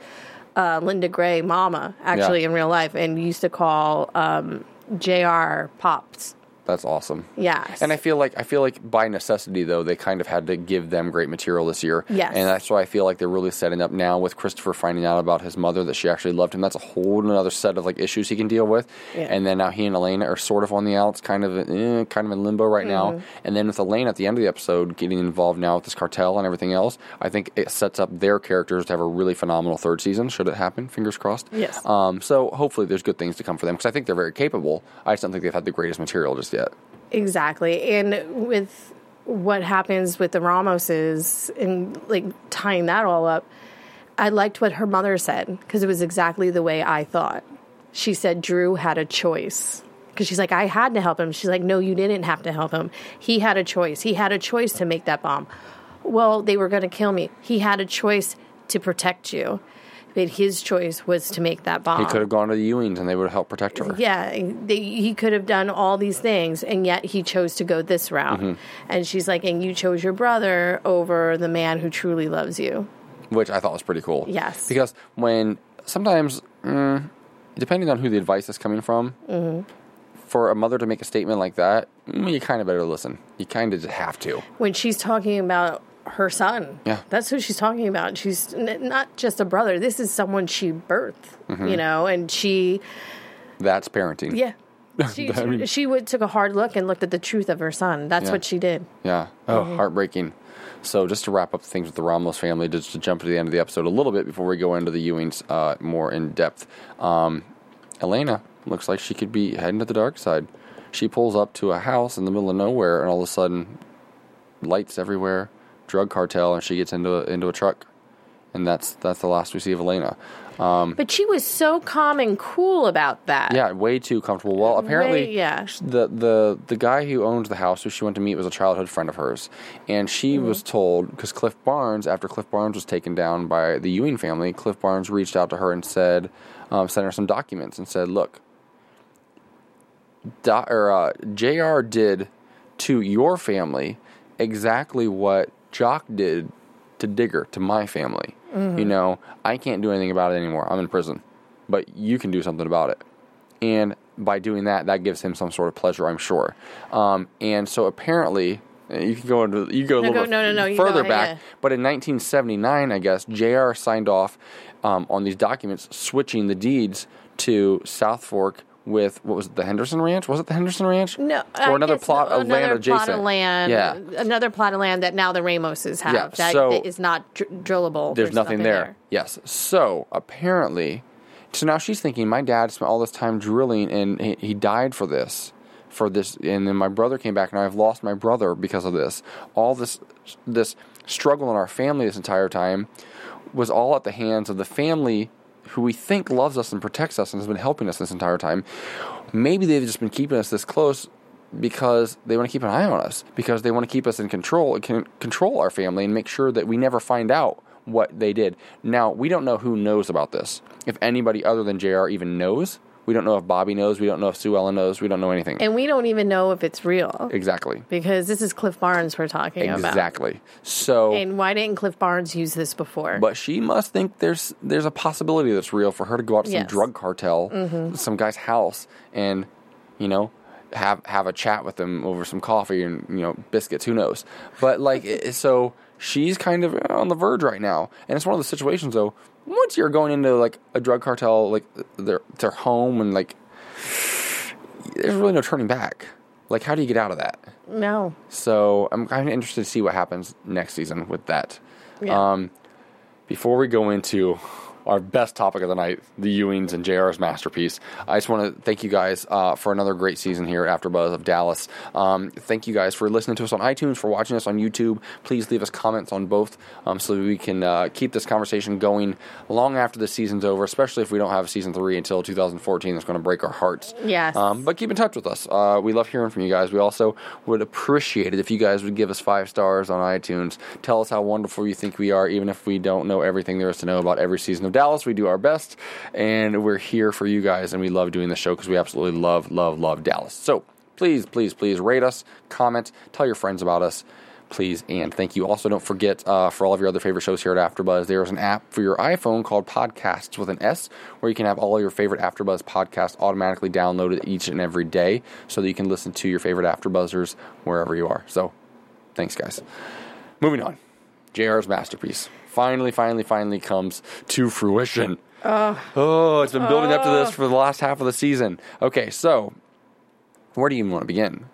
[0.57, 2.45] uh, Linda Gray Mama, actually, Yeah.
[2.47, 4.63] in real life, and used to call um,
[4.97, 5.65] Jr.
[5.79, 6.33] Pops.
[6.65, 7.25] That's awesome.
[7.37, 7.81] Yes.
[7.81, 10.57] And I feel like I feel like by necessity though they kind of had to
[10.57, 12.05] give them great material this year.
[12.09, 12.33] Yes.
[12.35, 15.19] And that's why I feel like they're really setting up now with Christopher finding out
[15.19, 16.61] about his mother that she actually loved him.
[16.61, 18.87] That's a whole another set of like issues he can deal with.
[19.15, 19.27] Yeah.
[19.29, 22.05] And then now he and Elena are sort of on the outs, kind of eh,
[22.05, 23.17] kind of in limbo right Mm-hmm.
[23.17, 23.23] now.
[23.43, 25.95] And then with Elena at the end of the episode getting involved now with this
[25.95, 29.33] cartel and everything else, I think it sets up their characters to have a really
[29.33, 30.29] phenomenal third season.
[30.29, 30.87] Should it happen?
[30.87, 31.47] Fingers crossed.
[31.51, 31.85] Yes.
[31.85, 34.33] Um, so hopefully there's good things to come for them because I think they're very
[34.33, 34.83] capable.
[35.05, 36.73] I just don't think they've had the greatest material just yet.
[37.11, 37.81] Exactly.
[37.91, 38.93] And with
[39.25, 43.45] what happens with the Ramoses and like tying that all up,
[44.17, 47.43] I liked what her mother said because it was exactly the way I thought.
[47.91, 49.83] She said Drew had a choice.
[50.11, 51.33] Because she's like, I had to help him.
[51.33, 52.89] She's like, No, you didn't have to help him.
[53.19, 54.01] He had a choice.
[54.01, 55.45] He had a choice to make that bomb.
[56.03, 57.29] Well, they were going to kill me.
[57.41, 58.37] He had a choice
[58.69, 59.59] to protect you.
[60.15, 61.99] But his choice was to make that bomb.
[61.99, 63.93] He could have gone to the Ewings and they would have helped protect her.
[63.97, 67.81] Yeah, they, he could have done all these things, and yet he chose to go
[67.81, 68.39] this route.
[68.39, 68.53] Mm-hmm.
[68.89, 72.87] And she's like, and you chose your brother over the man who truly loves you.
[73.29, 74.25] Which I thought was pretty cool.
[74.29, 74.67] Yes.
[74.69, 77.09] Because when sometimes, mm,
[77.55, 79.69] depending on who the advice is coming from, Mm-hmm.
[80.25, 83.17] for a mother to make a statement like that, mm, you kind of better listen.
[83.37, 84.41] You kind of just have to.
[84.59, 86.99] When she's talking about her son, Yeah.
[87.09, 88.17] that's who she's talking about.
[88.17, 89.79] She's n- not just a brother.
[89.79, 91.13] This is someone she birthed,
[91.49, 91.67] Mm-hmm.
[91.67, 92.81] you know, and she,
[93.59, 94.35] That's parenting.
[94.35, 94.53] yeah.
[95.13, 97.59] She, I mean- she would, took a hard look and looked at the truth of
[97.59, 98.07] her son.
[98.07, 98.31] That's Yeah.
[98.31, 98.85] what she did.
[99.03, 99.27] Yeah.
[99.47, 99.75] Oh, Mm-hmm.
[99.75, 100.33] heartbreaking.
[100.83, 103.37] So just to wrap up things with the Ramos family, just to jump to the
[103.37, 106.11] end of the episode a little bit before we go into the Ewings uh, more
[106.11, 106.67] in depth.
[106.99, 107.43] Um,
[108.01, 110.47] Elena looks like she could be heading to the dark side.
[110.91, 113.31] She pulls up to a house in the middle of nowhere, and all of a
[113.31, 113.79] sudden,
[114.61, 115.49] lights everywhere,
[115.87, 117.85] drug cartel, and she gets into a, into a truck,
[118.53, 120.15] and that's that's the last we see of Elena.
[120.57, 123.53] But she was so calm and cool about that.
[123.53, 124.55] Yeah, way too comfortable.
[124.55, 125.67] Well, apparently, Way- yeah.
[125.81, 128.49] the the the guy who owned the house, who she went to meet, was a
[128.49, 129.49] childhood friend of hers,
[129.89, 130.47] and she Mm-hmm.
[130.47, 134.53] was told because Cliff Barnes, after Cliff Barnes was taken down by the Ewing family,
[134.53, 136.29] Cliff Barnes reached out to her and said,
[136.71, 138.39] um, sent her some documents and said, "Look,
[140.43, 141.81] Do- or uh, Jr.
[141.81, 142.27] did
[142.79, 143.97] to your family
[144.39, 146.49] exactly what Jock did
[146.99, 148.33] to Digger, to my family.
[148.55, 148.79] Mm-hmm.
[148.79, 150.71] You know, I can't do anything about it anymore.
[150.71, 151.21] I'm in prison,
[151.67, 153.01] but you can do something about it.
[153.61, 156.55] And by doing that, that gives him some sort of pleasure, I'm sure.
[156.93, 160.21] Um, and so apparently, uh, you can go into you go a No, little go-
[160.21, 161.27] bit no, no, no, you go further ahead, back.
[161.29, 161.43] yeah.
[161.59, 163.73] But in 1979, I guess Jr.
[163.73, 164.37] signed off
[164.83, 167.07] um, on these documents, switching the deeds
[167.37, 170.27] to Southfork with what was it, the Henderson Ranch?
[170.27, 171.17] Was it the Henderson Ranch?
[171.17, 173.05] No, or another plot no, of land another adjacent.
[173.05, 173.71] plot of land.
[173.71, 176.13] Yeah, another plot of land that now the Ramoses have.
[176.13, 178.15] Yeah, that, so- that is not dr- drillable.
[178.15, 178.95] there's nothing, there.
[179.09, 179.39] Yes.
[179.43, 181.03] So apparently,
[181.51, 184.93] so now she's thinking, my dad spent all this time drilling, and he, he died
[184.93, 185.51] for this,
[185.89, 188.93] for this, and then my brother came back, and I've lost my brother because of
[188.93, 189.23] this.
[189.55, 189.99] All this,
[190.45, 190.75] this
[191.07, 192.87] struggle in our family this entire time
[193.53, 195.29] was all at the hands of the family
[195.69, 198.37] who we think loves us and protects us and has been helping us this entire
[198.37, 198.63] time.
[199.33, 201.07] Maybe they've just been keeping us this close
[201.59, 204.19] because they want to keep an eye on us because they want to keep us
[204.19, 208.19] in control can control our family and make sure that we never find out what
[208.19, 208.55] they did.
[208.83, 210.61] Now, we don't know who knows about this.
[210.85, 214.19] If anybody other than JR even knows, we don't know if Bobby knows, we don't
[214.19, 215.61] know if Sue Ellen knows, we don't know anything.
[215.61, 217.83] And we don't even know if it's real exactly.
[217.89, 219.89] because this is Cliff Barnes we're talking about.
[219.89, 220.41] Exactly.
[220.63, 223.19] So And why didn't Cliff Barnes use this before?
[223.19, 226.45] But she must think there's there's a possibility that's real for her to go out
[226.45, 226.69] to some Yes.
[226.69, 227.95] drug cartel, mm-hmm.
[227.95, 229.45] some guy's house, and
[229.97, 230.31] you know
[230.73, 233.85] have have a chat with them over some coffee and you know biscuits.
[233.85, 234.25] Who knows?
[234.59, 238.39] But like so, she's kind of on the verge right now, and it's one of
[238.39, 239.13] the situations though.
[239.45, 241.65] Once you're going into like a drug cartel, like
[241.97, 243.35] their their home, and like
[244.95, 246.07] there's really no turning back.
[246.49, 247.39] Like, how do you get out of that?
[247.67, 248.13] no.
[248.29, 251.59] So I'm kind of interested to see what happens next season with that.
[252.01, 252.33] Yeah.
[252.33, 252.51] Um,
[253.27, 254.39] before we go into
[254.85, 258.61] our best topic of the night, the Ewings and JR's masterpiece, I just want to
[258.61, 261.67] thank you guys uh, for another great season here at AfterBuzz of Dallas.
[261.93, 265.01] Um, thank you guys for listening to us on iTunes, for watching us on YouTube.
[265.23, 268.79] Please leave us comments on both um, so that we can uh, keep this conversation
[268.79, 269.15] going
[269.49, 272.93] long after the season's over, especially if we don't have a season three until 2014.
[272.95, 273.93] That's going to break our hearts.
[274.03, 274.35] Yes.
[274.35, 275.47] Um, but keep in touch with us.
[275.49, 276.71] Uh, we love hearing from you guys.
[276.71, 277.15] We also
[277.45, 280.57] would appreciate it if you guys would give us five stars on iTunes.
[280.81, 283.69] Tell us how wonderful you think we are, even if we don't know everything there
[283.69, 285.05] is to know about every season of Dallas.
[285.05, 285.77] We do our best,
[286.13, 289.17] and we're here for you guys, and we love doing the show because we absolutely
[289.17, 290.33] love, love, love Dallas.
[290.33, 290.65] So
[290.97, 294.03] please, please, please rate us, comment, tell your friends about us.
[294.49, 295.47] Please and thank you.
[295.47, 298.21] Also, don't forget uh, for all of your other favorite shows here at AfterBuzz, there
[298.21, 301.57] is an app for your iPhone called Podcasts with an S, where you can have
[301.57, 305.89] all your favorite AfterBuzz podcasts automatically downloaded each and every day, so that you can
[305.89, 308.23] listen to your favorite AfterBuzzers wherever you are.
[308.27, 308.51] So,
[309.15, 309.63] thanks, guys.
[310.41, 310.77] Moving on,
[311.35, 315.17] JR's masterpiece finally, finally, finally comes to fruition.
[315.43, 318.59] Oh, it's been building up to this for the last half of the season.
[318.81, 319.53] Okay, so
[320.55, 321.45] where do you even want to begin?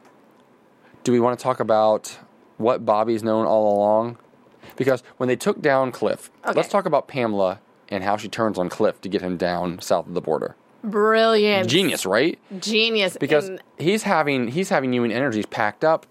[1.03, 2.17] Do we want to talk about
[2.57, 4.17] what Bobby's known all along?
[4.77, 6.53] Because when they took down Cliff, Okay.
[6.55, 7.59] let's talk about Pamela
[7.89, 10.55] and how she turns on Cliff to get him down south of the border.
[10.83, 11.67] Brilliant.
[11.69, 12.39] Genius, right?
[12.59, 13.17] Genius.
[13.19, 16.05] Because And he's having he's having Ewing energies packed up.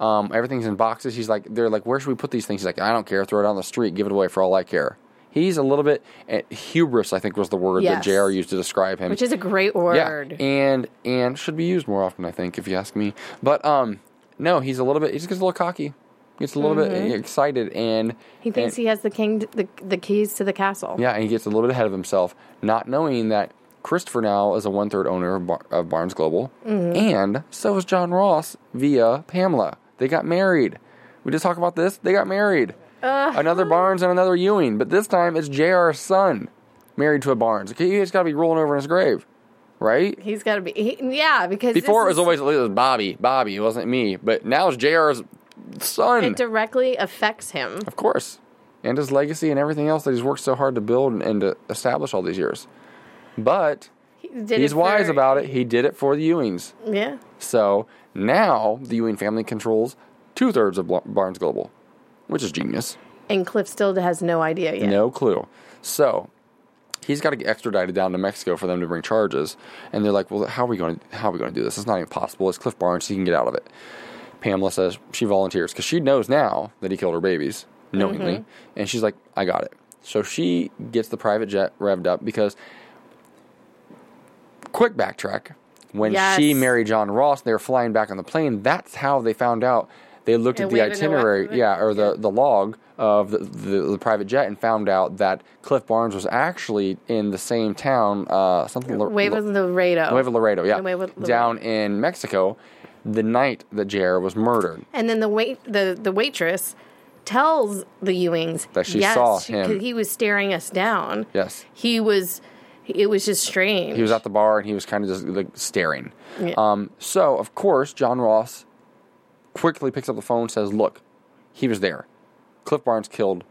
[0.00, 1.14] Um, everything's in boxes.
[1.14, 2.60] He's like, they're like, where should we put these things?
[2.60, 3.24] He's like, I don't care.
[3.24, 3.94] Throw it on the street.
[3.94, 4.98] Give it away for all I care.
[5.30, 7.12] He's a little bit eh, hubris.
[7.12, 8.04] I think was the word Yes.
[8.04, 8.30] that Jr.
[8.30, 9.10] used to describe him.
[9.10, 9.96] which is a great word.
[9.96, 13.12] Yeah, and and should be used more often, I think, if you ask me.
[13.42, 14.00] But um,
[14.38, 15.10] no, he's a little bit.
[15.12, 15.92] He just gets a little cocky, He
[16.38, 18.18] gets a little bit excited, and Mm-hmm.
[18.40, 20.96] He thinks and- he has the king, the the keys to the castle.
[20.98, 24.54] yeah, and he gets a little bit ahead of himself, not knowing that Christopher now
[24.54, 26.96] is a one third owner of, Bar- of Barnes Global, Mm-hmm.
[26.96, 29.76] and so is John Ross via Pamela.
[29.98, 30.78] They got married.
[31.24, 31.96] We just talked about this.
[31.98, 32.74] They got married.
[33.02, 36.48] Another Barnes and another Ewing, but this time it's Jr.'s son
[36.96, 37.70] married to a Barnes.
[37.70, 39.24] Okay, he's got to be rolling over in his grave,
[39.78, 40.18] right?
[40.20, 40.72] He's got to be.
[40.72, 43.54] He, yeah, because Before it was is- always it was Bobby, Bobby.
[43.54, 45.22] It wasn't me, but now it's Jr.'s
[45.78, 47.80] son, it directly affects him.
[47.86, 48.40] of course,
[48.82, 51.40] and his legacy and everything else that he's worked so hard to build and, and
[51.42, 52.66] to establish all these years.
[53.38, 53.88] But
[54.18, 55.50] He did he's wise about it.
[55.50, 56.72] He did it for the Ewings.
[56.86, 57.18] Yeah.
[57.38, 57.86] So
[58.16, 59.96] now the Ewing family controls
[60.34, 61.70] two thirds of Barnes Global,
[62.26, 62.96] which is genius.
[63.28, 64.88] And Cliff still has no idea yet.
[64.88, 65.46] No clue.
[65.82, 66.30] So
[67.04, 69.56] he's got to get extradited down to Mexico for them to bring charges.
[69.92, 71.64] And they're like, "Well, how are we going to how are we going to do
[71.64, 71.76] this?
[71.76, 72.48] It's not even possible.
[72.48, 73.08] It's Cliff Barnes.
[73.08, 73.66] He can get out of it."
[74.40, 78.78] Pamela says she volunteers because she knows now that he killed her babies knowingly, mm-hmm.
[78.78, 82.56] and she's like, "I got it." So she gets the private jet revved up because.
[84.72, 85.54] Quick backtrack.
[85.92, 86.36] When Yes.
[86.36, 88.62] she married John Ross, they were flying back on the plane.
[88.62, 89.88] That's how they found out.
[90.24, 93.30] They looked And at the have to what- itinerary, yeah, or the, the log of
[93.30, 97.38] the, the, the private jet and found out that Cliff Barnes was actually in the
[97.38, 98.98] same town, uh, something.
[98.98, 100.10] La- of Laredo.
[100.10, 101.26] Nuevo Laredo, yeah, Nuevo Laredo.
[101.26, 102.56] down in Mexico,
[103.04, 104.84] the night that JR was murdered.
[104.92, 106.74] and then the wait the the waitress
[107.24, 109.78] tells the Ewings That she yes, saw him.
[109.80, 111.26] he was staring us down.
[111.32, 111.64] Yes.
[111.72, 112.40] He was.
[112.88, 113.96] It was just strange.
[113.96, 116.12] He was at the bar and he was kind of just like staring.
[116.40, 116.54] Yeah.
[116.56, 118.64] Um, so of course, John Ross
[119.54, 121.00] quickly picks up the phone, and says, "Look,
[121.52, 122.06] he was there.
[122.64, 123.44] Cliff Barnes killed,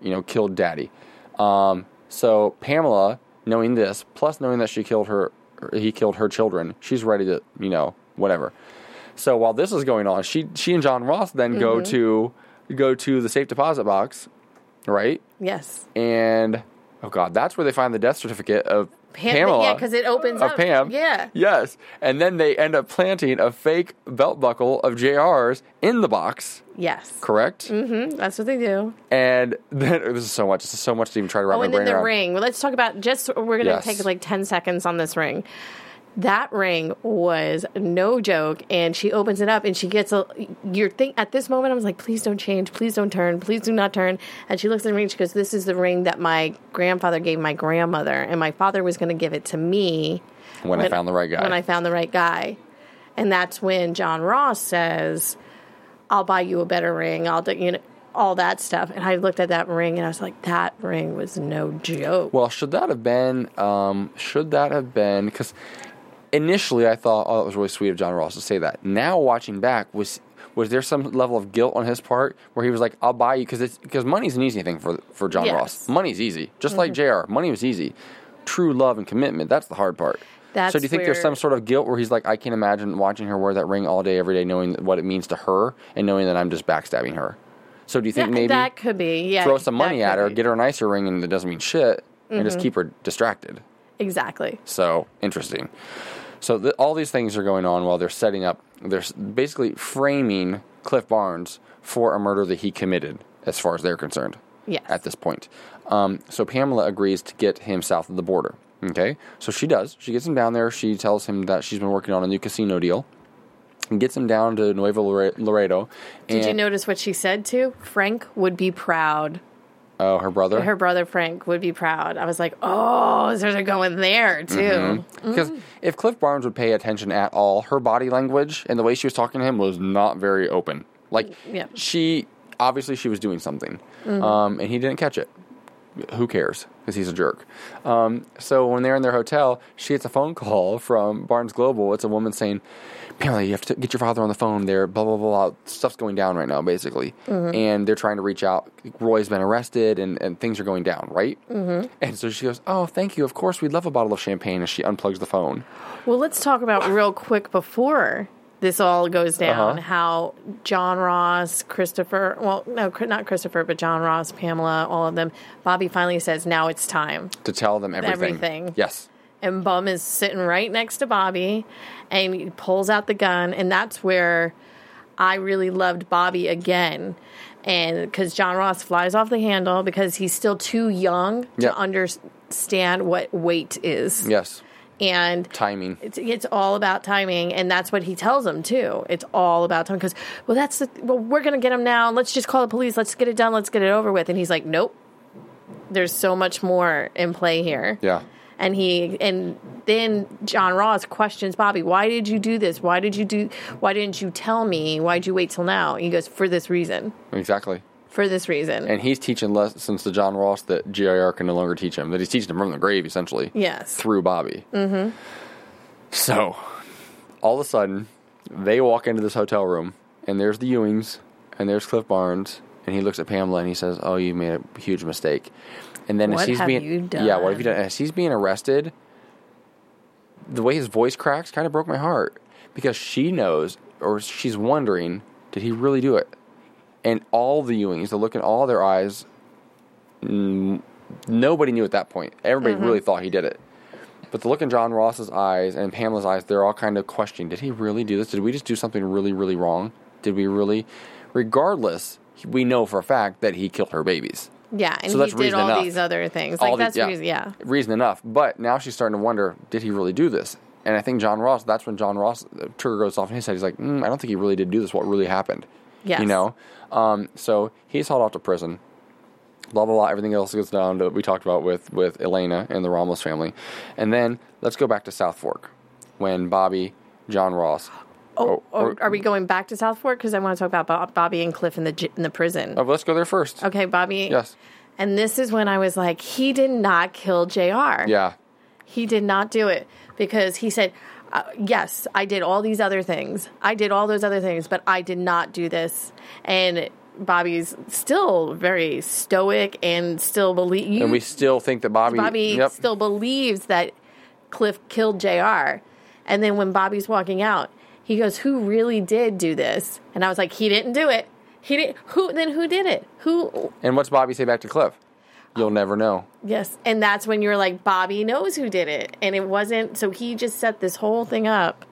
[0.00, 0.90] you know, killed Daddy."
[1.38, 5.32] Um, so Pamela, knowing this, plus knowing that she killed her,
[5.72, 8.52] he killed her children, she's ready to, you know, whatever.
[9.16, 11.90] So while this is going on, she she and John Ross then go Mm-hmm.
[11.90, 14.28] to go to the safe deposit box,
[14.86, 15.20] right?
[15.40, 15.86] yes.
[15.96, 16.62] And
[17.02, 19.62] oh god, that's where they find the death certificate of Pam- Pamela.
[19.62, 20.56] yeah, 'cause it opens of up.
[20.58, 20.90] Pam.
[20.90, 21.28] Yeah.
[21.32, 26.08] Yes, and then they end up planting a fake belt buckle of JR's in the
[26.08, 26.62] box.
[26.76, 27.12] Yes.
[27.22, 27.68] Correct.
[27.70, 28.92] Mm, That's what they do.
[29.10, 30.62] And then this is so much.
[30.62, 32.04] This is so much to even try to wrap Oh, my and then the around.
[32.04, 32.32] ring.
[32.34, 33.28] Well, let's talk about just.
[33.34, 33.84] We're going to Yes.
[33.84, 35.44] take like ten seconds on this ring.
[36.16, 40.24] That ring was no joke, and she opens it up, and she gets a.
[40.72, 43.60] You're think at this moment, I was like, "Please don't change, please don't turn, please
[43.60, 45.08] do not turn." And she looks at the ring.
[45.08, 48.82] She goes, "This is the ring that my grandfather gave my grandmother, and my father
[48.82, 50.22] was going to give it to me
[50.62, 51.42] When, I found the right guy.
[51.42, 52.56] When I found the right guy,
[53.16, 55.36] and that's when John Ross says,
[56.08, 57.28] "I'll buy you a better ring.
[57.28, 57.78] I'll do you know."
[58.14, 61.16] All that stuff, and I looked at that ring, and I was like, "That ring
[61.16, 63.50] was no joke." well, should that have been?
[63.58, 65.26] Um, should that have been?
[65.26, 65.52] Because
[66.36, 68.84] initially I thought, oh, it was really sweet of John Ross to say that.
[68.84, 70.20] Now watching back, was
[70.54, 73.34] was there some level of guilt on his part where he was like, "I'll buy
[73.34, 75.54] you," because it's because money's an easy thing for for John Yes.
[75.54, 75.88] Ross.
[75.88, 76.78] Money's easy, just Mm-hmm.
[76.78, 76.92] like
[77.26, 77.30] Jr.
[77.32, 77.94] Money was easy.
[78.44, 79.50] True love and commitment.
[79.50, 80.20] That's the hard part.
[80.52, 82.54] That's so do you think there's some sort of guilt where he's like, I can't
[82.54, 85.36] imagine watching her wear that ring all day, every day, knowing what it means to
[85.36, 87.36] her, and knowing that I'm just backstabbing her.
[87.86, 89.44] So do you think That- maybe that could be, yeah.
[89.44, 90.34] throw some money at her, be.
[90.34, 92.44] get her a nicer ring, and it doesn't mean shit, and Mm-hmm.
[92.46, 93.60] just keep her distracted?
[93.98, 94.58] exactly.
[94.64, 95.68] So interesting.
[96.40, 98.60] So th- all these things are going on while they're setting up.
[98.82, 99.02] They're
[99.34, 104.36] basically framing Cliff Barnes for a murder that he committed, as far as they're concerned.
[104.66, 104.82] Yes.
[104.88, 105.48] At this point,
[105.86, 108.56] um, so Pamela agrees to get him south of the border.
[108.82, 109.96] Okay, so she does.
[109.98, 110.70] She gets him down there.
[110.70, 113.06] She tells him that she's been working on a new casino deal,
[113.90, 115.88] and gets him down to Nuevo Laredo.
[116.26, 117.74] Did you notice what she said too?
[117.78, 119.40] Frank would be proud.
[119.98, 120.60] Oh, her brother.
[120.60, 122.16] Her brother Frank would be proud.
[122.18, 124.56] I was like, oh, so they're going there too.
[124.56, 125.30] Mm-hmm.
[125.30, 128.94] Because if Cliff Barnes would pay attention at all, her body language and the way
[128.94, 130.84] she was talking to him was not very open.
[131.10, 131.66] Like Yeah.
[131.74, 132.26] she
[132.60, 135.28] obviously she was doing something, um, and he didn't catch it.
[136.14, 136.66] Who cares?
[136.80, 137.46] Because he's a jerk.
[137.86, 141.94] Um, so when they're in their hotel, she gets a phone call from Barnes Global.
[141.94, 142.60] It's a woman saying,
[143.18, 144.66] "Pamela, you have to get your father on the phone.
[144.66, 145.48] There, blah blah blah.
[145.50, 145.56] blah.
[145.64, 148.70] Stuff's going down right now, basically, and they're trying to reach out.
[149.00, 151.38] Roy's been arrested, and, and things are going down, right?
[151.50, 151.86] Mm-hmm.
[152.00, 153.24] And so she goes, "Oh, thank you.
[153.24, 155.64] Of course, we'd love a bottle of champagne." As she unplugs the phone.
[156.04, 158.28] Well, let's talk about real quick before
[158.60, 159.80] this all goes down Uh-huh.
[159.82, 165.30] how John Ross, Christopher, well, no, not Christopher, but John Ross, Pamela, all of them.
[165.62, 167.28] Bobby finally says, now it's time.
[167.44, 168.14] to tell them everything.
[168.14, 168.72] Everything.
[168.74, 169.10] Yes.
[169.46, 171.64] And Bum is sitting right next to Bobby,
[172.10, 174.52] and he pulls out the gun, and that's where
[175.16, 177.14] I really loved Bobby again,
[177.64, 183.06] and because John Ross flies off the handle because he's still too young to understand
[183.06, 184.62] what weight is, Yes.
[185.00, 185.96] and Timing.
[186.02, 189.04] it's it's all about timing, and that's what he tells him too.
[189.08, 190.14] It's all about time because
[190.46, 192.10] well, that's the well, we're gonna get him now.
[192.10, 192.96] Let's just call the police.
[192.96, 193.52] Let's get it done.
[193.52, 194.28] Let's get it over with.
[194.28, 194.94] And he's like, nope.
[195.90, 197.98] There's so much more in play here.
[198.02, 198.22] Yeah.
[198.58, 202.82] And he and then John Ross questions Bobby, why did you do this?
[202.82, 203.50] Why did you do
[203.80, 204.98] why didn't you tell me?
[205.00, 205.96] Why'd you wait till now?
[205.96, 207.12] he goes, For this reason.
[207.32, 207.82] Exactly.
[208.08, 208.88] For this reason.
[208.88, 212.10] And he's teaching lessons to John Ross that JR can no longer teach him.
[212.10, 213.50] That he's teaching him from the grave, essentially.
[213.52, 213.94] yes.
[213.94, 214.64] Through Bobby.
[214.72, 215.10] Mm-hmm.
[216.10, 216.56] So,
[217.42, 218.08] all of a sudden,
[218.50, 219.92] they walk into this hotel room,
[220.26, 221.18] and there's the Ewings,
[221.58, 224.60] and there's Cliff Barnes, and he looks at Pamela and he says, "Oh, you made
[224.76, 225.52] a huge mistake."
[226.08, 227.76] And then as he's being, yeah, what have you done?
[227.76, 228.92] As he's being arrested,
[230.48, 232.40] the way his voice cracks kind of broke my heart
[232.74, 236.28] because she knows, or she's wondering, did he really do it?
[237.04, 239.26] And all the Ewings, the look in all their eyes,
[240.22, 240.80] mm,
[241.28, 242.34] nobody knew at that point.
[242.44, 243.60] Everybody really thought he did it.
[244.30, 247.48] But the look in John Ross's eyes and Pamela's eyes, they're all kind of questioning,
[247.48, 248.30] did he really do this?
[248.30, 249.92] Did we just do something really, really wrong?
[250.22, 250.84] Did we really?
[251.32, 254.50] Regardless, we know for a fact that he killed her babies.
[254.72, 255.82] Yeah, and So he did all enough.
[255.84, 256.58] these other things.
[256.60, 257.52] All Like the- that's reason, yeah.
[257.64, 258.20] Reason enough.
[258.24, 260.56] But now she's starting to wonder, did he really do this?
[260.84, 263.46] And I think John Ross, that's when John Ross, the trigger goes off in his
[263.46, 263.52] head.
[263.52, 264.94] He's like, mm, I don't think he really did do this.
[264.94, 265.66] What really happened?
[266.04, 266.20] Yes.
[266.20, 266.54] You know?
[266.92, 268.78] Um, so he's hauled off to prison.
[269.72, 270.06] Blah, blah, blah.
[270.06, 273.52] Everything else goes down to we talked about with, with Elena and the Ramos family.
[273.96, 275.64] And then let's go back to Southfork
[276.18, 276.94] when Bobby,
[277.28, 277.90] John Ross,
[278.38, 280.18] Oh, or- or, are we going back to Southfork?
[280.18, 282.74] Because I want to talk about Bob, Bobby and Cliff in the in the prison.
[282.76, 283.62] Oh, let's go there first.
[283.64, 284.28] Okay, Bobby.
[284.30, 284.56] Yes.
[284.98, 288.06] And this is when I was like, he did not kill Jr.
[288.06, 288.34] Yeah.
[288.84, 290.92] He did not do it because he said,
[291.32, 293.48] uh, "Yes, I did all these other things.
[293.60, 296.12] I did all those other things, but I did not do this."
[296.44, 301.02] And Bobby's still very stoic and still believe.
[301.02, 302.16] And we still think that Bobby.
[302.18, 302.70] Bobby Yep.
[302.72, 303.92] still believes that
[304.50, 305.80] Cliff killed Jr.
[306.26, 307.70] And then when Bobby's walking out,
[308.06, 311.28] he goes, "Who really did do this?" And I was like, "He didn't do it.
[311.60, 311.96] He did.
[312.06, 312.52] Who then?
[312.52, 313.04] Who did it?
[313.18, 313.72] Who?
[313.82, 314.94] And what's Bobby say back to Cliff?
[315.56, 316.24] You'll never know.
[316.44, 319.98] Yes." And that's when you're like, Bobby knows who did it, and it wasn't.
[319.98, 321.84] So he just set this whole thing up.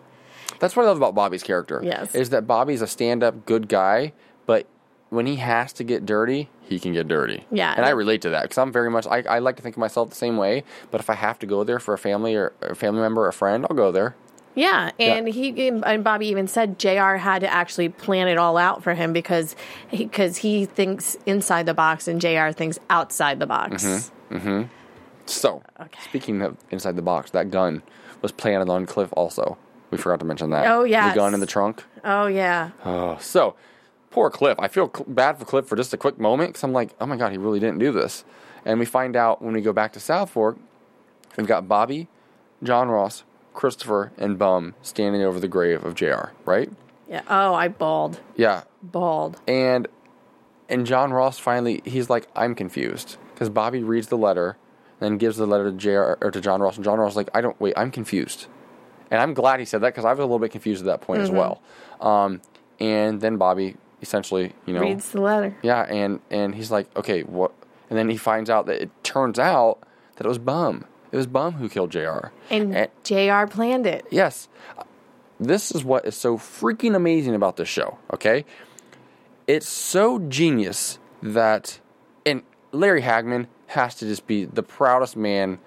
[0.60, 1.80] That's what I love about Bobby's character.
[1.82, 2.14] Yes.
[2.14, 4.12] Is that Bobby's a stand up good guy,
[4.46, 4.66] but
[5.10, 7.44] when he has to get dirty, he can get dirty.
[7.50, 7.74] Yeah.
[7.76, 9.80] And I relate to that because I'm very much, I, I like to think of
[9.80, 12.52] myself the same way, but if I have to go there for a family or
[12.62, 14.14] a family member or a friend, I'll go there.
[14.56, 17.16] Yeah, and he and Bobby even said Jr.
[17.16, 19.56] had to actually plan it all out for him because
[19.90, 22.50] because he, thinks inside the box and Jr.
[22.52, 23.84] thinks outside the box.
[24.30, 24.62] Mm-hmm.
[25.26, 25.98] So, Okay.
[26.04, 27.82] speaking of inside the box, that gun
[28.22, 29.58] was planted on Cliff also.
[29.90, 30.66] We forgot to mention that.
[30.66, 31.82] Oh, yeah, The gun in the trunk.
[32.04, 33.54] Oh yeah, Oh, so
[34.10, 34.58] poor Cliff.
[34.60, 37.16] I feel bad for Cliff for just a quick moment because I'm like, oh my
[37.16, 38.24] god, he really didn't do this.
[38.64, 40.58] And we find out when we go back to Southfork,
[41.36, 42.08] we've got Bobby,
[42.62, 43.24] John Ross,
[43.54, 46.30] Christopher, and Bum standing over the grave of Jr.
[46.44, 46.70] Right?
[47.08, 47.22] yeah.
[47.28, 48.64] Oh, I bawled, Yeah.
[48.82, 49.40] bawled.
[49.48, 49.88] And
[50.68, 54.56] and John Ross finally he's like, I'm confused because Bobby reads the letter,
[55.00, 56.24] then gives the letter to Jr.
[56.24, 58.46] or to John Ross, and John Ross is like, I don't wait, I'm confused.
[59.10, 61.00] And I'm glad he said that because I was a little bit confused at that
[61.02, 61.60] point as well.
[62.00, 62.40] Um,
[62.80, 65.56] and then Bobby essentially, you know, Reads the letter.
[65.62, 67.52] yeah, and and he's like, okay, what?
[67.90, 69.78] And then he finds out that it turns out
[70.16, 70.86] that it was Bum.
[71.14, 72.30] It was Bum who killed Jr.
[72.50, 73.46] And And- Jr.
[73.46, 74.04] planned it.
[74.10, 74.48] Yes.
[75.38, 78.44] This is what is so freaking amazing about this show, okay?
[79.46, 81.78] It's so genius that
[82.26, 82.42] and
[82.72, 85.60] Larry Hagman has to just be the proudest man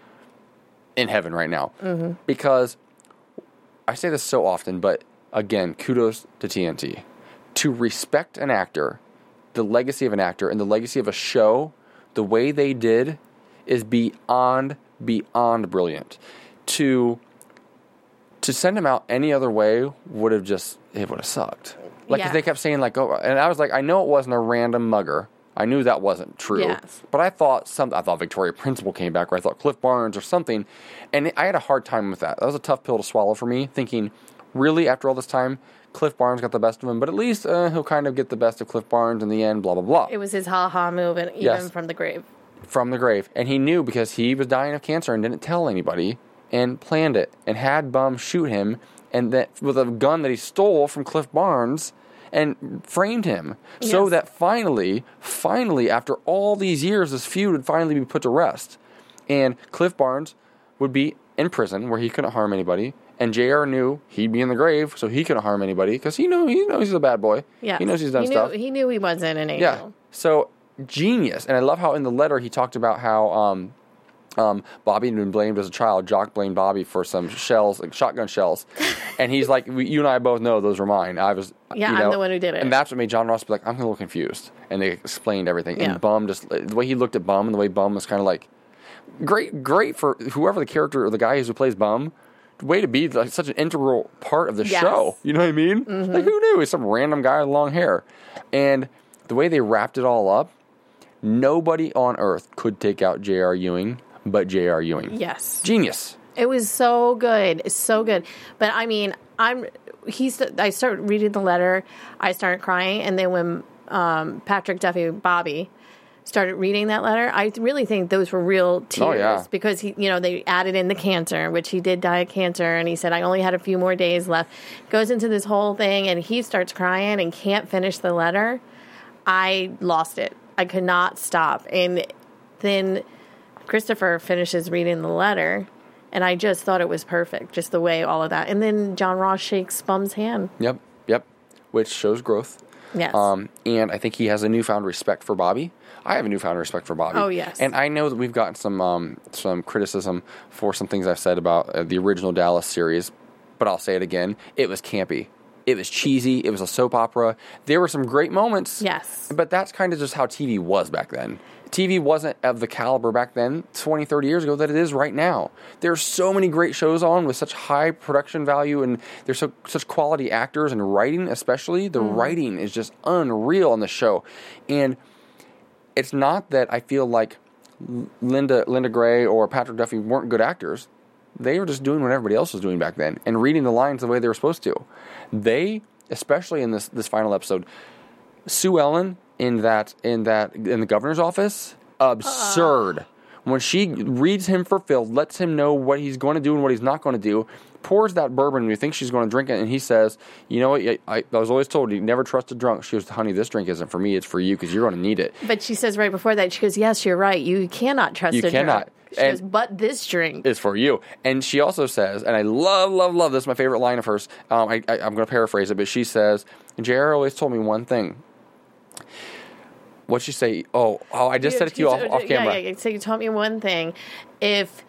[0.97, 1.71] in heaven right now.
[1.81, 2.13] Mm-hmm.
[2.25, 2.75] Because
[3.87, 7.03] I say this so often, but again, kudos to TNT.
[7.53, 8.99] To respect an actor,
[9.53, 11.71] the legacy of an actor, and the legacy of a show,
[12.15, 13.17] the way they did
[13.65, 16.17] is beyond, beyond brilliant.
[16.67, 17.19] To
[18.41, 21.77] to send him out any other way would have just it would have sucked.
[22.07, 22.31] Like Yeah.
[22.31, 24.89] they kept saying like oh, and I was like I know it wasn't a random
[24.89, 25.27] mugger.
[25.59, 26.59] I knew that wasn't true.
[26.61, 27.01] Yes.
[27.09, 30.15] But I thought some I thought Victoria Principal came back or I thought Cliff Barnes
[30.15, 30.65] or something.
[31.11, 32.39] And I had a hard time with that.
[32.39, 34.11] That was a tough pill to swallow for me, thinking,
[34.53, 35.57] really, after all this time,
[35.93, 38.29] Cliff Barnes got the best of him, but at least uh, he'll kind of get
[38.29, 40.07] the best of Cliff Barnes in the end, blah blah blah.
[40.11, 41.71] It was his ha ha move, and even Yes.
[41.71, 42.23] from the grave.
[42.63, 43.29] From the grave.
[43.35, 46.17] And he knew because he was dying of cancer and didn't tell anybody
[46.51, 48.79] and planned it and had Bum shoot him
[49.11, 51.93] and that with a gun that he stole from Cliff Barnes
[52.31, 53.55] and framed him.
[53.81, 58.29] So that finally, finally, after all these years, this feud would finally be put to
[58.29, 58.77] rest.
[59.29, 60.35] And Cliff Barnes
[60.79, 62.93] would be in prison where he couldn't harm anybody.
[63.19, 66.27] And JR knew he'd be in the grave, so he couldn't harm anybody because he
[66.27, 67.43] knew he knows he's a bad boy.
[67.61, 68.51] Yeah, he knows he's done he stuff.
[68.51, 69.59] He knew he wasn't an angel.
[69.59, 69.89] Yeah.
[70.11, 70.49] So
[70.85, 73.73] genius, and I love how in the letter he talked about how um,
[74.37, 76.05] um, Bobby had been blamed as a child.
[76.07, 78.65] Jock blamed Bobby for some shells, like shotgun shells,
[79.19, 81.17] and he's like, we, "You and I both know those were mine.
[81.17, 82.61] I was, Yeah, you I'm the one who did it.
[82.61, 85.47] And that's what made John Ross be like, "I'm a little confused," and they explained
[85.47, 85.79] everything.
[85.79, 85.93] Yeah.
[85.93, 88.19] And Bum just the way he looked at Bum and the way Bum was kind
[88.19, 88.47] of like,
[89.25, 92.11] great, great for whoever the character or the guy who plays Bum.
[92.63, 94.81] Way to be like such an integral part of the Yes.
[94.81, 95.15] show.
[95.21, 95.85] You know what I mean?
[95.87, 96.59] Like who knew?
[96.59, 98.03] He's some random guy with long hair,
[98.51, 98.89] and
[99.27, 100.51] the way they wrapped it all up,
[101.27, 103.53] nobody on earth could take out J.R.
[103.53, 104.81] Ewing but J.R.
[104.81, 105.15] Ewing.
[105.19, 105.61] Yes.
[105.63, 106.17] Genius.
[106.35, 107.61] It was so good.
[107.65, 108.25] It's so good.
[108.59, 109.65] But I mean, I'm
[110.07, 111.83] he's I started reading the letter,
[112.19, 115.69] I started crying, and then when um, Patrick Duffy Bobby
[116.25, 119.45] started reading that letter, I really think those were real tears Oh, yeah.
[119.49, 122.75] because he, you know, they added in the cancer, which he did die of cancer,
[122.75, 124.51] and he said I only had a few more days left.
[124.89, 128.59] Goes into this whole thing, and he starts crying and can't finish the letter.
[129.25, 130.35] I lost it.
[130.57, 132.05] I could not stop, and
[132.59, 133.03] then
[133.67, 135.67] Christopher finishes reading the letter,
[136.11, 138.47] and I just thought it was perfect, just the way all of that.
[138.47, 140.49] And then John Ross shakes Bum's hand.
[140.59, 141.25] Yep, yep.
[141.71, 142.63] Which shows growth.
[142.95, 143.13] Yes.
[143.13, 145.71] Um, and I think he has a newfound respect for Bobby.
[146.05, 147.19] I have a newfound respect for Bobby.
[147.19, 147.59] Oh, yes.
[147.59, 151.37] And I know that we've gotten some um, some criticism for some things I've said
[151.37, 153.11] about uh, the original Dallas series,
[153.59, 154.37] but I'll say it again.
[154.55, 155.27] It was campy.
[155.67, 156.39] It was cheesy.
[156.39, 157.35] It was a soap opera.
[157.65, 158.81] There were some great moments.
[158.81, 159.29] Yes.
[159.35, 161.39] But that's kind of just how TV was back then.
[161.69, 165.13] TV wasn't of the caliber back then, 20, 30 years ago, that it is right
[165.13, 165.51] now.
[165.81, 169.85] There's so many great shows on with such high production value, and there's so, such
[169.85, 171.89] quality actors and writing, especially.
[171.89, 172.15] The mm-hmm.
[172.15, 174.23] writing is just unreal on the show.
[174.69, 174.95] And
[175.97, 177.37] it's not that I feel like
[178.21, 180.87] Linda Linda Gray or Patrick Duffy weren't good actors.
[181.39, 184.01] They were just doing what everybody else was doing back then and reading the lines
[184.01, 184.75] the way they were supposed to.
[185.31, 187.65] They, especially in this this final episode,
[188.45, 193.05] Sue Ellen in that in that in the governor's office, absurd.
[193.43, 196.61] When she reads him for Phil, lets him know what he's going to do and
[196.61, 197.47] what he's not going to do,
[197.81, 200.17] pours that bourbon and you think she's going to drink it, and he says,
[200.49, 200.81] "You know what?
[200.81, 203.69] I, I was always told you never trust a drunk." She goes, "Honey, this drink
[203.69, 205.97] isn't for me; it's for you because you're going to need it." But she says
[205.97, 207.39] right before that, she goes, "Yes, you're right.
[207.39, 208.89] You cannot trust You a drink." cannot.
[209.17, 211.01] She And- goes, "But this drink." is for you.
[211.23, 213.43] And she also says, and I love, love, love this.
[213.43, 214.29] is My favorite line of hers.
[214.49, 216.45] Um, I, I, I'm going to paraphrase it, but she says,
[216.81, 217.13] "Jr.
[217.13, 218.15] always told me one thing."
[220.07, 220.63] What'd she say?
[220.73, 221.27] Oh, oh!
[221.27, 222.53] I just said it to you off, off camera.
[222.53, 222.75] Yeah, yeah.
[222.77, 223.93] So you told me one thing.
[224.39, 224.85] If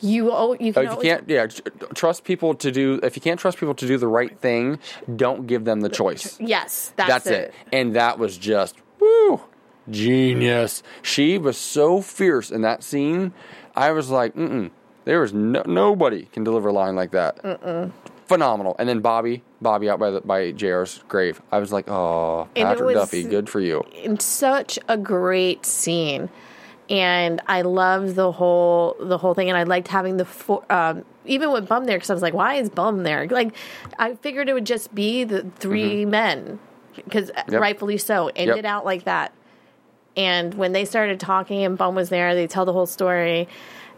[0.00, 1.46] you oh, you Oh, can if you can't, yeah,
[1.94, 2.98] trust people to do.
[3.02, 4.80] If you can't trust people to do the right thing,
[5.14, 6.36] don't give them the choice.
[6.40, 7.54] Yes, that's, That's it.
[7.72, 9.40] And that was just woo,
[9.90, 10.82] genius.
[11.02, 13.32] She was so fierce in that scene.
[13.76, 14.70] I was like, mm
[15.06, 17.42] there is no, nobody can deliver a line like that.
[17.42, 17.90] Mm-mm.
[18.26, 18.76] Phenomenal.
[18.78, 21.40] And then Bobby, Bobby out by the, by JR's grave.
[21.50, 23.82] I was like, oh, Patrick Duffy, good for you.
[23.94, 26.28] in such a great scene
[26.90, 31.04] and i loved the whole the whole thing and i liked having the four, um,
[31.24, 33.54] even with bum there because i was like why is bum there like
[33.98, 36.58] i figured it would just be the 3 men
[36.96, 37.52] because Mm-hmm.
[37.52, 37.60] Yep.
[37.60, 39.32] rightfully so ended out like that
[40.16, 43.48] and when they started talking and bum was there they tell the whole story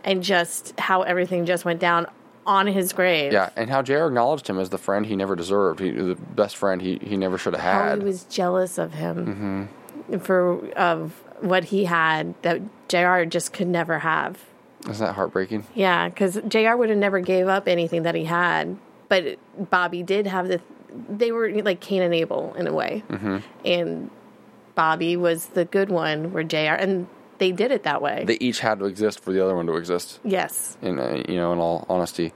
[0.04, 2.06] and just how everything just went down
[2.44, 5.78] on his grave Yeah, and how JR acknowledged him as the friend he never deserved,
[5.80, 7.98] he, the best friend he, he never should have how had.
[7.98, 9.68] he was jealous of him
[10.08, 10.18] Mm-hmm.
[10.18, 13.24] for of what he had that Jr.
[13.28, 14.38] just could never have.
[14.88, 15.64] Isn't that heartbreaking?
[15.74, 16.74] Yeah, because Jr.
[16.74, 18.76] would have never gave up anything that he had,
[19.08, 19.38] but
[19.70, 20.60] Bobby did have the.
[21.08, 23.36] They were like Cain and Abel in a way, Mm-hmm.
[23.64, 24.10] and
[24.74, 26.56] Bobby was the good one, where Jr.
[26.78, 27.06] and
[27.38, 28.24] they did it that way.
[28.26, 30.20] They each had to exist for the other one to exist.
[30.24, 32.32] yes, in uh, you know in all honesty.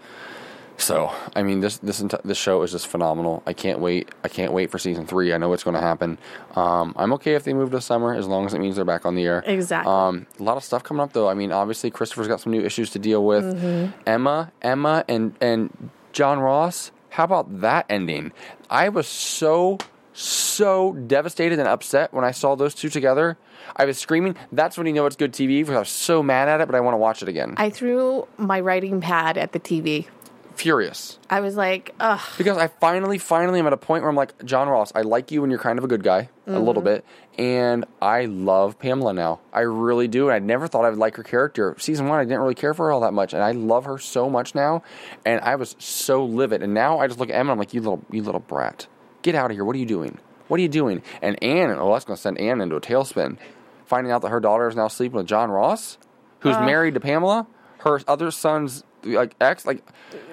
[0.78, 3.42] So I mean this this enti- this show is just phenomenal.
[3.46, 4.10] I can't wait.
[4.24, 5.32] I can't wait for season three.
[5.32, 6.18] I know it's going to happen.
[6.54, 9.06] Um, I'm okay if they move to summer as long as it means they're back
[9.06, 9.42] on the air.
[9.46, 9.90] Exactly.
[9.90, 11.28] Um, a lot of stuff coming up though.
[11.28, 13.44] I mean, obviously Christopher's got some new issues to deal with.
[13.44, 13.98] Mm-hmm.
[14.06, 16.90] Emma, Emma, and and John Ross.
[17.08, 18.32] How about that ending?
[18.68, 19.78] I was so
[20.16, 23.36] so devastated and upset when I saw those two together.
[23.74, 24.36] I was screaming.
[24.52, 26.74] That's when you know it's good TV because I was so mad at it, but
[26.74, 27.54] I want to watch it again.
[27.56, 30.06] I threw my writing pad at the TV.
[30.54, 31.18] Furious.
[31.28, 32.20] I was like, ugh.
[32.38, 35.30] Because I finally, finally am at a point where I'm like, John Ross, I like
[35.30, 36.64] you and you're kind of a good guy, a mm-hmm.
[36.64, 37.04] little bit.
[37.36, 39.40] And I love Pamela now.
[39.52, 40.30] I really do.
[40.30, 41.76] And I never thought I would like her character.
[41.78, 43.34] Season one, I didn't really care for her all that much.
[43.34, 44.82] And I love her so much now.
[45.26, 46.62] And I was so livid.
[46.62, 48.86] And now I just look at Emma and I'm like, you little, you little brat.
[49.26, 49.64] Get out of here.
[49.64, 50.18] What are you doing?
[50.46, 51.02] What are you doing?
[51.20, 53.38] And Ann, oh, that's going to send Ann into a tailspin.
[53.84, 55.98] Finding out that her daughter is now sleeping with John Ross,
[56.38, 56.64] who's uh-huh.
[56.64, 57.48] married to Pamela,
[57.78, 59.66] her other son's like ex.
[59.66, 59.82] Like,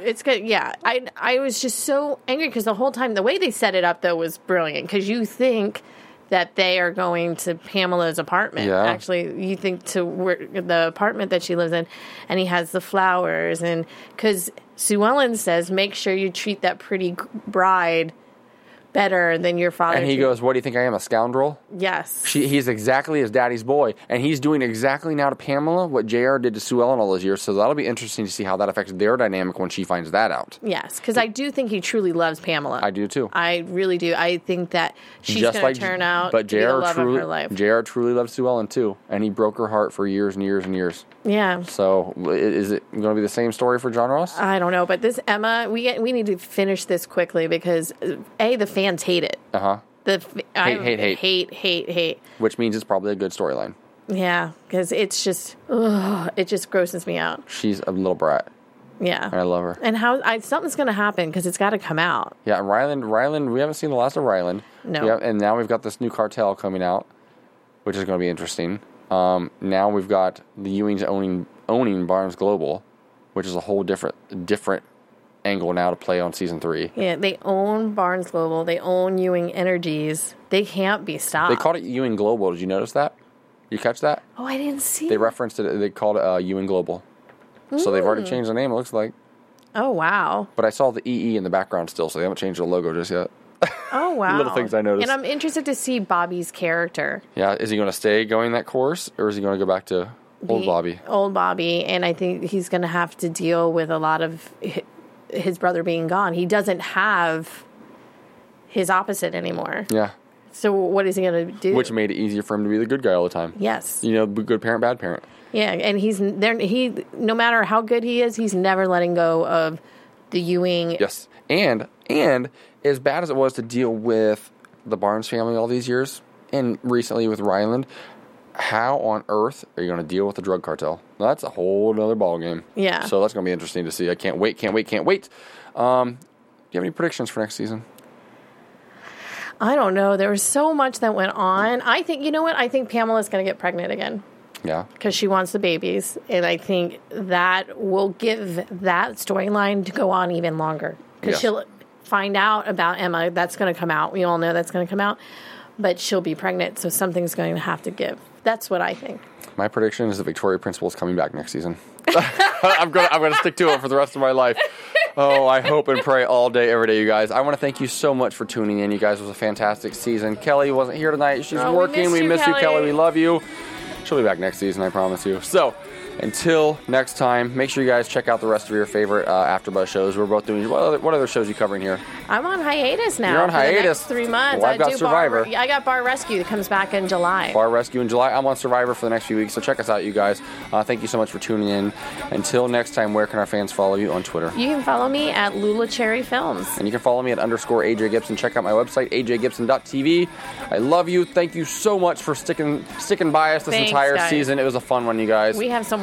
[0.04, 0.46] It's good.
[0.46, 3.74] Yeah, I I was just so angry because the whole time the way they set
[3.74, 5.82] it up though was brilliant because you think
[6.30, 8.68] that they are going to Pamela's apartment.
[8.68, 8.84] Yeah.
[8.84, 11.88] Actually, you think to where, the apartment that she lives in,
[12.30, 16.78] and he has the flowers and because Sue Ellen says make sure you treat that
[16.78, 17.16] pretty
[17.48, 18.14] bride
[18.94, 19.98] better than your father.
[19.98, 23.20] and he goes, "What do you think I am, a scoundrel?" yes, She, he's exactly
[23.20, 26.38] his daddy's boy, and he's doing exactly now to Pamela what Jr.
[26.38, 27.42] did to Sue Ellen all those years.
[27.42, 30.32] So that'll be interesting to see how that affects their dynamic when she finds that
[30.32, 30.60] out.
[30.62, 32.80] yes, because I do think he truly loves Pamela.
[32.84, 33.30] I do too.
[33.34, 34.14] I really do.
[34.16, 36.68] I think that she's going to turn out but the Jr.
[36.70, 37.52] love truly, of her life.
[37.54, 37.82] Jr.
[37.82, 40.76] truly loves Sue Ellen too, and he broke her heart for years and years and
[40.76, 41.06] years.
[41.24, 41.62] yeah.
[41.64, 44.38] So is it going to be the same story for John Ross?
[44.38, 47.92] I don't know, but this Emma, we get, we need to finish this quickly because
[48.04, 49.40] uh, a the fans hate it.
[49.54, 49.78] Uh huh.
[50.04, 51.18] The f- I hate, hate.
[51.20, 52.20] hate, hate, hate.
[52.38, 53.76] Which means it's probably a good storyline.
[54.10, 57.42] Yeah, because it's just, ugh, it just grosses me out.
[57.48, 58.52] She's a little brat,
[59.00, 59.80] and I love her.
[59.82, 62.36] and how I, something's going to happen because it's got to come out.
[62.44, 64.62] Yeah, and Ryland, Ryland, we haven't seen the last of Ryland.
[64.84, 65.06] No.
[65.06, 67.08] Yeah, and now we've got this new cartel coming out,
[67.86, 68.82] which is going to be interesting.
[69.10, 72.84] Um, now we've got the Ewings owning owning Barnes Global,
[73.34, 74.84] which is a whole different different
[75.46, 76.92] angle now to play on season three.
[76.96, 78.64] Yeah, they own Barnes Global.
[78.66, 80.36] They own Ewing Energies.
[80.50, 81.50] They can't be stopped.
[81.50, 82.52] They called it Ewing Global.
[82.52, 83.16] Did you notice that?
[83.70, 84.22] You catch that?
[84.38, 85.10] Oh, I didn't see.
[85.10, 85.64] They referenced it.
[85.80, 87.04] They called it uh, Ewing Global.
[87.78, 88.08] So they've Hmm.
[88.08, 88.72] already changed the name.
[88.72, 89.14] It looks like,
[89.74, 90.48] oh wow.
[90.56, 92.94] but I saw the EE in the background still, so they haven't changed the logo
[92.94, 93.32] just yet.
[93.92, 94.38] Oh wow!
[94.38, 95.10] Little things I noticed.
[95.10, 97.24] and I'm interested to see Bobby's character.
[97.36, 99.68] Yeah, is he going to stay going that course, or is he going to go
[99.72, 100.10] back to
[100.48, 101.00] old Bobby?
[101.08, 104.54] Old Bobby, and I think he's going to have to deal with a lot of
[105.34, 106.34] his brother being gone.
[106.34, 107.64] He doesn't have
[108.68, 109.86] his opposite anymore.
[109.90, 110.12] Yeah,
[110.52, 111.76] So what is he going to do?
[111.76, 113.54] which made it easier for him to be the good guy all the time.
[113.58, 115.24] yes, You know, good parent, bad parent.
[115.52, 116.58] yeah, and he's there.
[116.60, 119.80] He no matter how good he is, he's never letting go of
[120.32, 120.98] the Ewing.
[121.00, 122.50] Yes, and and
[122.84, 124.52] as bad as it was to deal with
[124.86, 126.22] the Barnes family all these years,
[126.52, 127.86] and recently with Ryland,
[128.56, 131.02] how on earth are you going to deal with the drug cartel?
[131.20, 132.64] That's a whole other ball game.
[132.76, 133.06] Yeah.
[133.06, 134.10] So that's going to be interesting to see.
[134.10, 135.30] I can't wait, can't wait, can't wait.
[135.76, 136.18] Um, do
[136.72, 137.84] you have any predictions for next season?
[139.62, 140.18] I don't know.
[140.18, 141.82] There was so much that went on.
[141.82, 142.56] I think you know what?
[142.56, 144.24] I think Pamela's going to get pregnant again.
[144.66, 144.86] Yeah.
[144.94, 150.10] because she wants the babies, and I think that will give that storyline to go
[150.10, 151.42] on even longer because Yes.
[151.42, 151.66] she'll
[152.04, 153.30] find out about Emma.
[153.30, 154.14] That's going to come out.
[154.14, 155.18] We all know that's going to come out,
[155.78, 158.18] but she'll be pregnant, so something's going to have to give.
[158.44, 159.22] That's what I think.
[159.56, 161.78] My prediction is that Victoria Principal is coming back next season.
[162.64, 164.58] I'm gonna I'm gonna stick to it for the rest of my life.
[165.16, 167.30] Oh, I hope and pray all day, every day, you guys.
[167.30, 168.92] I want to thank you so much for tuning in.
[168.92, 170.36] You guys it was a fantastic season.
[170.36, 171.46] Kelly wasn't here tonight.
[171.46, 172.12] She's Oh, we working.
[172.12, 172.62] we you, miss you, Kelly.
[172.62, 172.82] Kelly.
[172.86, 173.40] We love you.
[174.06, 175.40] She'll be back next season, I promise you.
[175.42, 175.76] So,
[176.20, 179.46] until next time, make sure you guys check out the rest of your favorite uh,
[179.60, 180.18] AfterBuzz shows.
[180.18, 180.70] We're both doing.
[180.70, 182.00] What other, what other shows are you covering here?
[182.30, 183.34] I'm on hiatus now.
[183.34, 184.00] You're on hiatus.
[184.00, 184.62] next three months.
[184.62, 185.44] Well, I've I got do Survivor.
[185.44, 187.54] Bar, I got Bar Rescue that comes back in July.
[187.54, 188.32] Bar Rescue in July.
[188.32, 190.42] I'm on Survivor for the next few weeks, so check us out, you guys.
[190.72, 191.94] Uh, thank you so much for tuning in.
[192.32, 194.52] Until next time, where can our fans follow you on Twitter?
[194.56, 196.68] you can follow me at Lula Cherry Films.
[196.78, 198.36] And you can follow me at underscore AJ Gibson.
[198.36, 200.28] Check out my website, ajgibson.tv.
[200.72, 201.26] I love you.
[201.26, 204.30] Thank you so much for sticking sticking by us this Thanks, entire guys.
[204.30, 204.60] season.
[204.60, 205.58] It was a fun one, you guys.
[205.58, 206.03] We have some